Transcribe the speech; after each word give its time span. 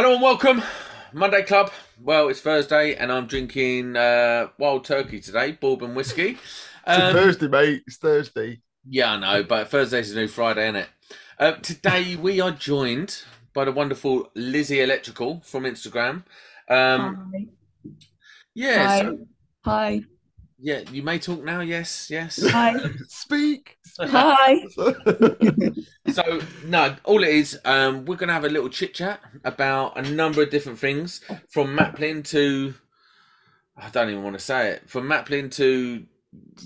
Hello 0.00 0.12
and 0.12 0.22
welcome, 0.22 0.62
Monday 1.12 1.42
Club. 1.42 1.72
Well, 2.00 2.28
it's 2.28 2.40
Thursday 2.40 2.94
and 2.94 3.10
I'm 3.10 3.26
drinking 3.26 3.96
uh, 3.96 4.46
Wild 4.56 4.84
Turkey 4.84 5.18
today, 5.18 5.50
bourbon 5.60 5.96
whiskey. 5.96 6.38
It's 6.86 7.02
Um, 7.02 7.12
Thursday, 7.14 7.48
mate. 7.48 7.82
It's 7.84 7.96
Thursday. 7.96 8.60
yeah, 8.88 9.14
I 9.14 9.18
know, 9.18 9.42
but 9.42 9.68
Thursday's 9.72 10.12
a 10.12 10.14
new 10.14 10.28
Friday, 10.28 10.66
isn't 10.68 10.76
it? 10.76 10.88
Uh, 11.36 11.52
today 11.54 12.14
we 12.14 12.40
are 12.40 12.52
joined 12.52 13.24
by 13.52 13.64
the 13.64 13.72
wonderful 13.72 14.30
Lizzie 14.36 14.82
Electrical 14.82 15.40
from 15.44 15.64
Instagram. 15.64 16.22
Um, 16.70 17.32
Hi. 17.34 17.46
yeah, 18.54 18.86
Hi. 18.86 19.00
so, 19.00 19.18
Hi. 19.64 20.02
yeah, 20.60 20.82
you 20.92 21.02
may 21.02 21.18
talk 21.18 21.42
now. 21.42 21.58
Yes, 21.58 22.08
yes. 22.08 22.40
Hi. 22.52 22.74
Speak. 23.08 23.77
Hi. 24.00 24.64
So 26.12 26.40
no, 26.64 26.96
all 27.04 27.22
it 27.22 27.28
is, 27.28 27.58
um, 27.66 28.06
we're 28.06 28.16
gonna 28.16 28.32
have 28.32 28.44
a 28.44 28.48
little 28.48 28.70
chit 28.70 28.94
chat 28.94 29.20
about 29.44 29.98
a 29.98 30.02
number 30.10 30.42
of 30.42 30.50
different 30.50 30.78
things, 30.78 31.20
from 31.50 31.76
Maplin 31.76 32.22
to 32.30 32.74
I 33.76 33.90
don't 33.90 34.08
even 34.10 34.22
want 34.24 34.38
to 34.38 34.44
say 34.44 34.70
it, 34.70 34.88
from 34.90 35.06
Maplin 35.06 35.50
to 35.52 36.04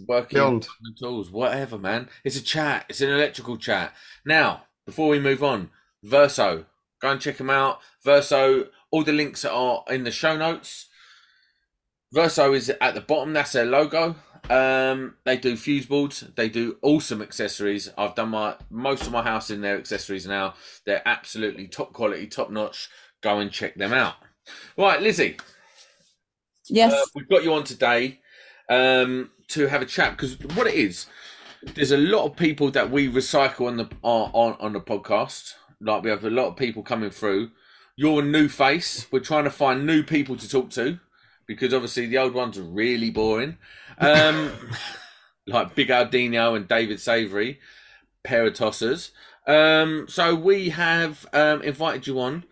working 0.06 0.36
Beyond. 0.38 0.66
on 0.68 0.76
the 0.82 1.06
tools, 1.06 1.30
whatever, 1.30 1.78
man. 1.78 2.08
It's 2.24 2.36
a 2.36 2.42
chat. 2.42 2.86
It's 2.88 3.00
an 3.00 3.10
electrical 3.10 3.56
chat. 3.56 3.94
Now, 4.24 4.64
before 4.86 5.08
we 5.08 5.20
move 5.20 5.42
on, 5.42 5.70
Verso, 6.02 6.66
go 7.00 7.10
and 7.10 7.20
check 7.20 7.36
them 7.36 7.50
out. 7.50 7.80
Verso, 8.02 8.68
all 8.90 9.04
the 9.04 9.12
links 9.12 9.44
are 9.44 9.84
in 9.90 10.04
the 10.04 10.10
show 10.10 10.36
notes. 10.36 10.86
Verso 12.12 12.52
is 12.52 12.70
at 12.80 12.94
the 12.94 13.00
bottom. 13.00 13.32
That's 13.32 13.52
their 13.52 13.64
logo. 13.64 14.16
Um, 14.50 15.14
they 15.24 15.36
do 15.36 15.56
fuse 15.56 15.86
boards. 15.86 16.24
They 16.36 16.48
do 16.48 16.76
awesome 16.82 17.22
accessories. 17.22 17.88
I've 17.96 18.14
done 18.14 18.30
my 18.30 18.56
most 18.70 19.06
of 19.06 19.12
my 19.12 19.22
house 19.22 19.50
in 19.50 19.60
their 19.60 19.78
accessories 19.78 20.26
now. 20.26 20.54
They're 20.84 21.06
absolutely 21.06 21.68
top 21.68 21.92
quality, 21.92 22.26
top 22.26 22.50
notch. 22.50 22.88
Go 23.22 23.38
and 23.38 23.50
check 23.52 23.76
them 23.76 23.92
out. 23.92 24.14
Right, 24.76 25.00
Lizzie, 25.00 25.36
Yes. 26.68 26.92
uh, 26.92 27.04
we've 27.14 27.28
got 27.28 27.44
you 27.44 27.54
on 27.54 27.62
today 27.64 28.20
um, 28.68 29.30
to 29.48 29.68
have 29.68 29.82
a 29.82 29.86
chat 29.86 30.16
because 30.16 30.36
what 30.56 30.66
it 30.66 30.74
is, 30.74 31.06
there's 31.74 31.92
a 31.92 31.96
lot 31.96 32.24
of 32.24 32.36
people 32.36 32.70
that 32.72 32.90
we 32.90 33.08
recycle 33.08 33.68
on 33.68 33.76
the 33.76 33.88
on 34.02 34.30
on, 34.32 34.56
on 34.60 34.72
the 34.72 34.80
podcast. 34.80 35.54
Like 35.80 36.02
we 36.02 36.10
have 36.10 36.24
a 36.24 36.30
lot 36.30 36.48
of 36.48 36.56
people 36.56 36.82
coming 36.82 37.10
through. 37.10 37.50
You're 37.96 38.20
a 38.22 38.24
new 38.24 38.48
face. 38.48 39.06
We're 39.12 39.20
trying 39.20 39.44
to 39.44 39.50
find 39.50 39.86
new 39.86 40.02
people 40.02 40.36
to 40.36 40.48
talk 40.48 40.70
to 40.70 40.98
because 41.46 41.74
obviously 41.74 42.06
the 42.06 42.18
old 42.18 42.34
ones 42.34 42.58
are 42.58 42.62
really 42.62 43.10
boring. 43.10 43.58
Um, 43.98 44.52
like 45.46 45.74
Big 45.74 45.88
Aldino 45.88 46.56
and 46.56 46.68
David 46.68 47.00
Savory, 47.00 47.60
pair 48.22 48.46
of 48.46 48.54
tossers. 48.54 49.10
Um, 49.46 50.06
so 50.08 50.34
we 50.34 50.70
have 50.70 51.26
um, 51.32 51.62
invited 51.62 52.06
you 52.06 52.20
on. 52.20 52.44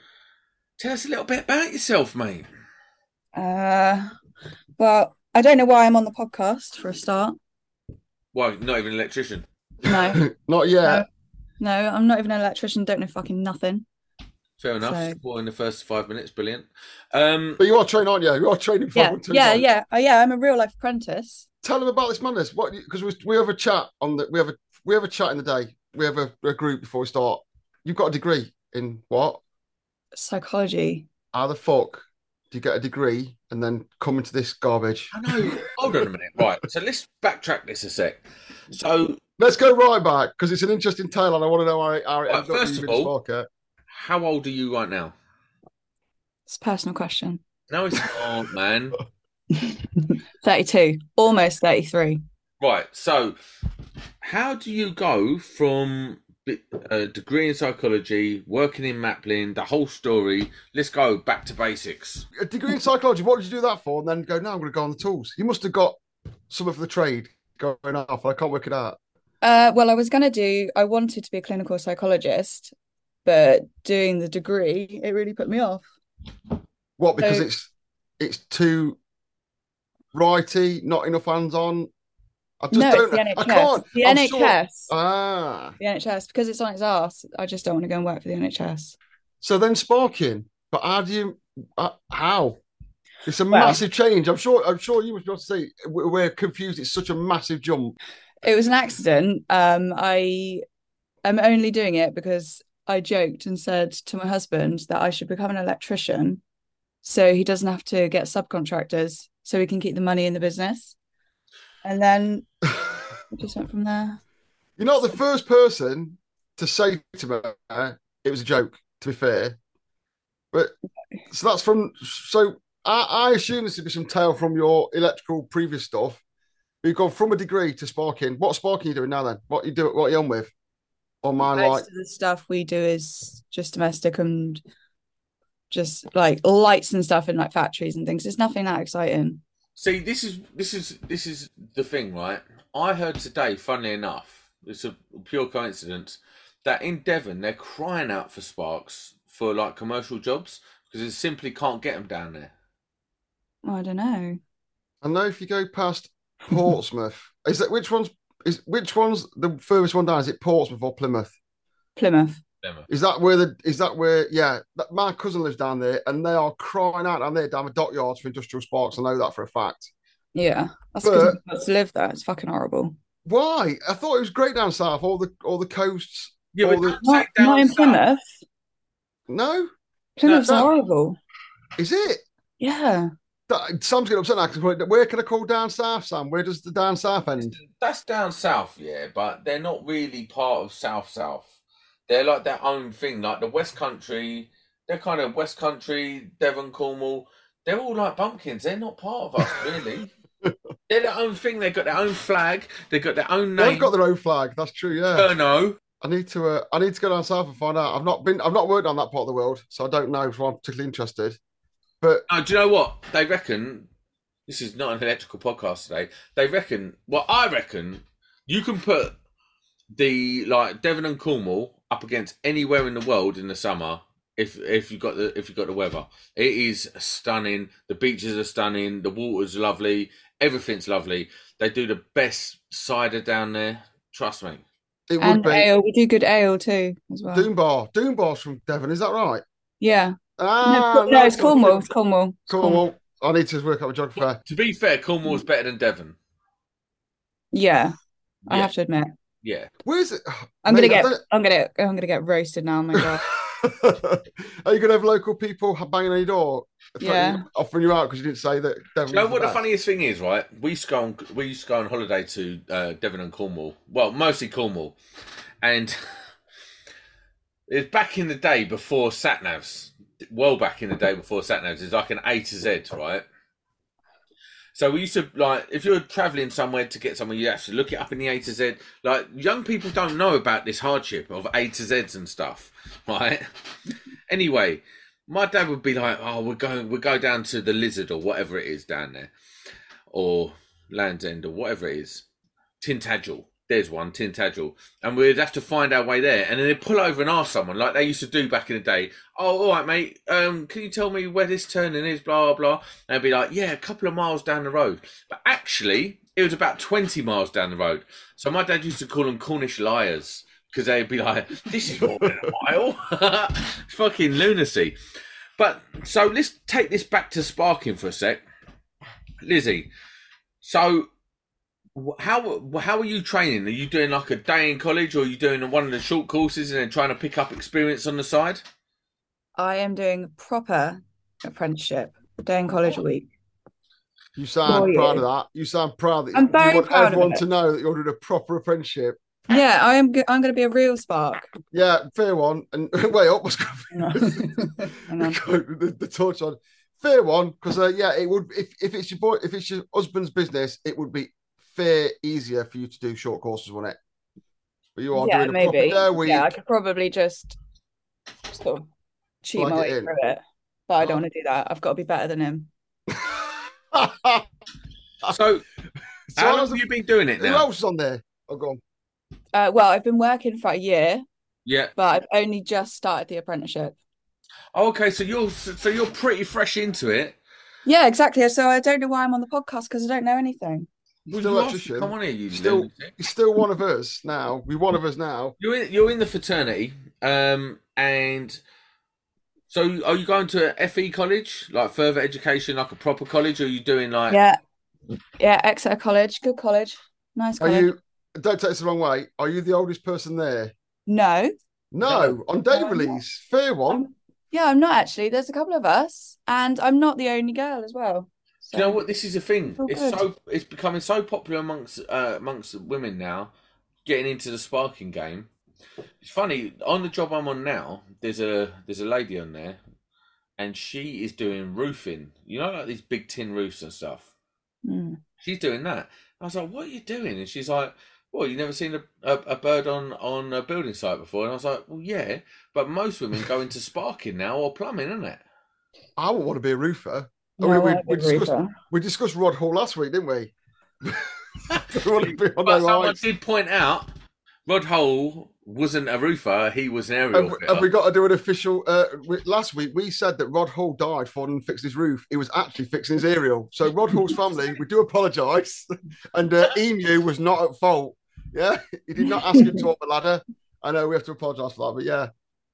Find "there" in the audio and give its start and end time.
113.84-114.20, 152.32-152.52, 165.80-166.02, 167.34-167.48, 171.92-172.10, 233.52-233.82, 289.12-289.30, 296.18-296.44, 367.96-368.22, 400.36-400.72, 419.52-419.78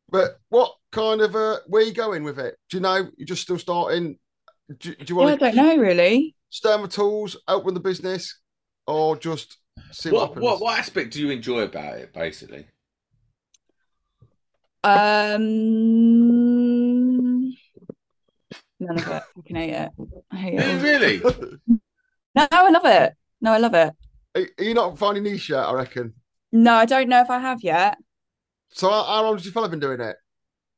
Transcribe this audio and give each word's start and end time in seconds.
But 0.09 0.39
what 0.51 0.73
kind 0.93 1.21
of 1.21 1.35
uh, 1.35 1.59
where 1.67 1.83
are 1.83 1.87
you 1.87 1.93
going 1.93 2.23
with 2.25 2.39
it? 2.39 2.57
Do 2.71 2.77
you 2.77 2.81
know? 2.83 3.09
You're 3.17 3.27
just 3.27 3.43
still 3.43 3.59
starting. 3.59 4.19
Do, 4.69 4.95
do 4.95 5.15
you 5.15 5.21
Yeah, 5.23 5.33
I 5.33 5.37
don't 5.37 5.55
know 5.57 5.77
really. 5.77 6.35
stay 6.51 6.73
on 6.73 6.83
the 6.83 6.89
tools, 6.89 7.37
open 7.47 7.75
the 7.75 7.81
business, 7.81 8.41
or 8.87 9.17
just 9.17 9.59
see 9.93 10.11
what, 10.11 10.21
what, 10.21 10.29
happens? 10.29 10.43
what 10.45 10.61
what 10.61 10.79
aspect 10.79 11.13
do 11.13 11.21
you 11.21 11.31
enjoy 11.31 11.61
about 11.61 11.99
it, 11.99 12.13
basically? 12.13 12.67
Um, 14.83 15.43
none 18.81 18.99
of 18.99 19.09
it. 19.09 19.11
I 19.11 19.41
can 19.47 19.57
hate 19.57 19.71
it. 19.73 19.91
I 20.31 20.37
hate 20.37 20.55
it. 20.59 20.83
really? 20.83 21.23
No, 22.35 22.47
I 22.51 22.69
love 22.69 22.85
it. 22.85 23.15
No, 23.41 23.53
I 23.53 23.59
love 23.59 23.73
it. 23.73 23.95
Are 24.35 24.43
are 24.59 24.65
you 24.65 24.75
not 24.75 24.99
finding 24.99 25.23
niche 25.23 25.49
yet? 25.49 25.65
I 25.65 25.73
reckon. 25.73 26.13
No, 26.53 26.75
I 26.75 26.85
don't 26.85 27.09
know 27.09 27.23
if 27.23 27.31
I 27.31 27.39
have 27.39 27.63
yet. 27.63 27.97
So 28.69 28.91
how, 28.91 29.05
how 29.05 29.23
long 29.25 29.37
has 29.37 29.45
your 29.47 29.53
fella 29.55 29.71
been 29.71 29.81
doing 29.81 30.01
it? 30.01 30.17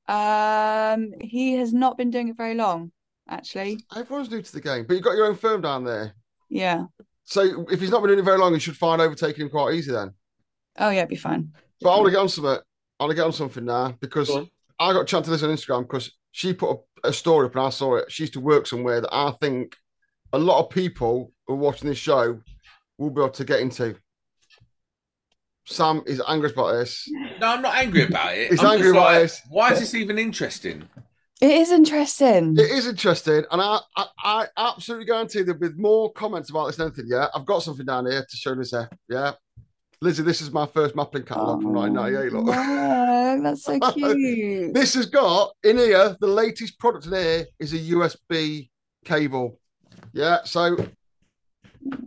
Um, 0.09 1.13
he 1.21 1.55
has 1.55 1.73
not 1.73 1.99
been 1.99 2.11
doing 2.11 2.29
it 2.29 2.37
very 2.37 2.55
long, 2.55 2.93
actually. 3.29 3.81
Everyone's 3.95 4.31
new 4.31 4.43
to 4.43 4.53
the 4.53 4.61
game, 4.61 4.85
but 4.87 4.95
you've 4.95 5.05
got 5.05 5.17
your 5.17 5.27
own 5.27 5.37
firm 5.37 5.61
down 5.61 5.85
there. 5.85 6.15
Yeah. 6.49 6.85
So 7.25 7.67
if 7.71 7.81
he's 7.81 7.91
not 7.91 8.01
been 8.01 8.09
doing 8.09 8.21
it 8.21 8.25
very 8.25 8.39
long, 8.39 8.55
you 8.55 8.61
should 8.61 8.77
find 8.77 9.03
overtaking 9.03 9.43
him 9.43 9.51
quite 9.51 9.75
easy 9.75 9.93
then. 9.93 10.13
Oh 10.79 10.91
yeah, 10.91 11.01
it'd 11.01 11.11
be 11.11 11.17
fine. 11.17 11.53
But 11.81 11.91
I 11.91 11.97
want 11.97 12.07
to 12.07 12.13
get 12.13 12.21
on 12.21 12.29
something. 12.29 12.53
Uh, 12.53 12.61
I 12.99 13.05
want 13.05 13.11
to 13.11 13.17
get 13.17 13.27
on 13.27 13.33
something 13.33 13.65
now 13.65 13.95
because 14.01 14.29
Go 14.29 14.39
on. 14.39 14.51
I 14.79 14.93
got 14.93 15.03
a 15.03 15.05
chance 15.05 15.27
to 15.27 15.31
this 15.31 15.43
on 15.43 15.51
Instagram 15.51 15.83
because 15.83 16.13
she 16.33 16.53
put 16.53 16.79
a, 17.05 17.09
a 17.09 17.13
story 17.13 17.47
up 17.47 17.55
and 17.55 17.65
I 17.65 17.71
saw 17.71 17.97
it. 17.97 18.11
She 18.11 18.25
used 18.25 18.33
to 18.35 18.41
work 18.41 18.67
somewhere 18.67 19.01
that 19.01 19.15
I 19.15 19.33
think 19.41 19.77
a 20.33 20.39
lot 20.39 20.61
of 20.61 20.71
people 20.71 21.33
who 21.47 21.55
are 21.55 21.57
watching 21.57 21.89
this 21.89 21.99
show 21.99 22.41
will 22.97 23.11
be 23.11 23.21
able 23.21 23.31
to 23.31 23.45
get 23.45 23.61
into. 23.61 23.97
Sam 25.67 26.03
is 26.07 26.23
angry 26.27 26.51
about 26.51 26.73
this. 26.73 27.07
No, 27.41 27.49
I'm 27.49 27.63
not 27.63 27.77
angry 27.77 28.05
about 28.07 28.37
it. 28.37 28.51
He's 28.51 28.61
I'm 28.61 28.73
angry 28.73 28.91
about 28.91 29.13
like, 29.13 29.23
this. 29.23 29.43
Why 29.51 29.73
is 29.73 29.81
this 29.81 29.95
even 29.95 30.19
interesting? 30.19 30.89
It 31.41 31.51
is 31.51 31.71
interesting. 31.71 32.57
It 32.59 32.71
is 32.71 32.89
interesting, 32.89 33.45
and 33.51 33.63
I, 33.63 33.79
I, 33.97 34.07
I 34.19 34.47
absolutely 34.57 35.07
guarantee 35.07 35.43
there'll 35.43 35.61
be 35.61 35.69
more 35.77 36.13
comments 36.13 36.51
about 36.51 36.67
this 36.67 36.77
than 36.77 36.89
anything. 36.89 37.07
Yeah, 37.09 37.29
I've 37.33 37.47
got 37.47 37.63
something 37.63 37.87
down 37.87 38.07
here 38.07 38.27
to 38.29 38.37
show 38.37 38.57
this. 38.57 38.73
F. 38.73 38.89
Yeah, 39.09 39.33
Lizzie, 40.01 40.25
this 40.25 40.41
is 40.41 40.51
my 40.51 40.67
first 40.67 40.97
Maplin 40.97 41.25
catalogue 41.25 41.63
from 41.63 41.75
1998. 41.75 42.33
Look. 42.33 42.57
Oh, 42.57 43.43
that's 43.43 43.63
so 43.63 43.79
cute. 43.93 44.75
This 44.75 44.95
has 44.95 45.07
got 45.07 45.53
in 45.63 45.79
here 45.79 46.17
the 46.21 46.27
latest 46.27 46.79
product 46.81 47.07
in 47.07 47.13
here 47.13 47.47
is 47.61 47.73
a 47.73 47.79
USB 47.79 48.69
cable. 49.05 49.61
Yeah, 50.13 50.39
so 50.45 50.77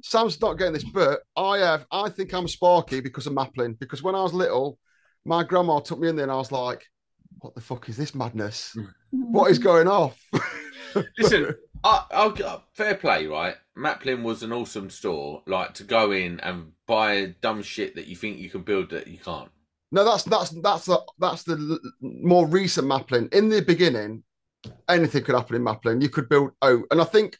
Sam's 0.03 0.41
not 0.41 0.57
getting 0.57 0.73
this, 0.73 0.83
but 0.83 1.21
I 1.37 1.59
have. 1.59 1.85
I 1.89 2.09
think 2.09 2.33
I'm 2.33 2.49
Sparky 2.49 2.99
because 2.99 3.27
of 3.27 3.33
Maplin. 3.33 3.77
Because 3.79 4.03
when 4.03 4.15
I 4.15 4.23
was 4.23 4.33
little, 4.33 4.77
my 5.23 5.43
grandma 5.43 5.79
took 5.79 5.99
me 5.99 6.09
in 6.09 6.17
there, 6.17 6.23
and 6.23 6.31
I 6.31 6.35
was 6.35 6.51
like, 6.51 6.85
"What 7.39 7.55
the 7.55 7.61
fuck 7.61 7.87
is 7.87 7.95
this 7.95 8.13
madness? 8.13 8.73
Mm. 8.77 8.89
Mm. 9.13 9.31
What 9.31 9.51
is 9.51 9.59
going 9.59 9.87
off?" 9.87 10.19
Listen, 11.17 11.55
I, 11.83 12.05
I'll 12.11 12.63
fair 12.73 12.95
play, 12.95 13.27
right? 13.27 13.55
Maplin 13.75 14.23
was 14.23 14.43
an 14.43 14.51
awesome 14.51 14.89
store, 14.89 15.41
like 15.47 15.73
to 15.75 15.83
go 15.83 16.11
in 16.11 16.39
and 16.41 16.73
buy 16.87 17.35
dumb 17.41 17.61
shit 17.61 17.95
that 17.95 18.07
you 18.07 18.15
think 18.15 18.37
you 18.37 18.49
can 18.49 18.61
build 18.61 18.89
that 18.91 19.07
you 19.07 19.17
can't. 19.17 19.49
No, 19.91 20.05
that's 20.05 20.23
that's 20.23 20.49
that's 20.61 20.85
the 20.85 21.01
that's 21.19 21.43
the 21.43 21.79
more 22.01 22.47
recent 22.47 22.87
Maplin. 22.87 23.29
In 23.33 23.49
the 23.49 23.61
beginning, 23.61 24.23
anything 24.87 25.23
could 25.23 25.35
happen 25.35 25.55
in 25.55 25.63
Maplin. 25.63 26.01
You 26.01 26.09
could 26.09 26.29
build 26.29 26.51
oh, 26.61 26.83
and 26.91 27.01
I 27.01 27.05
think 27.05 27.37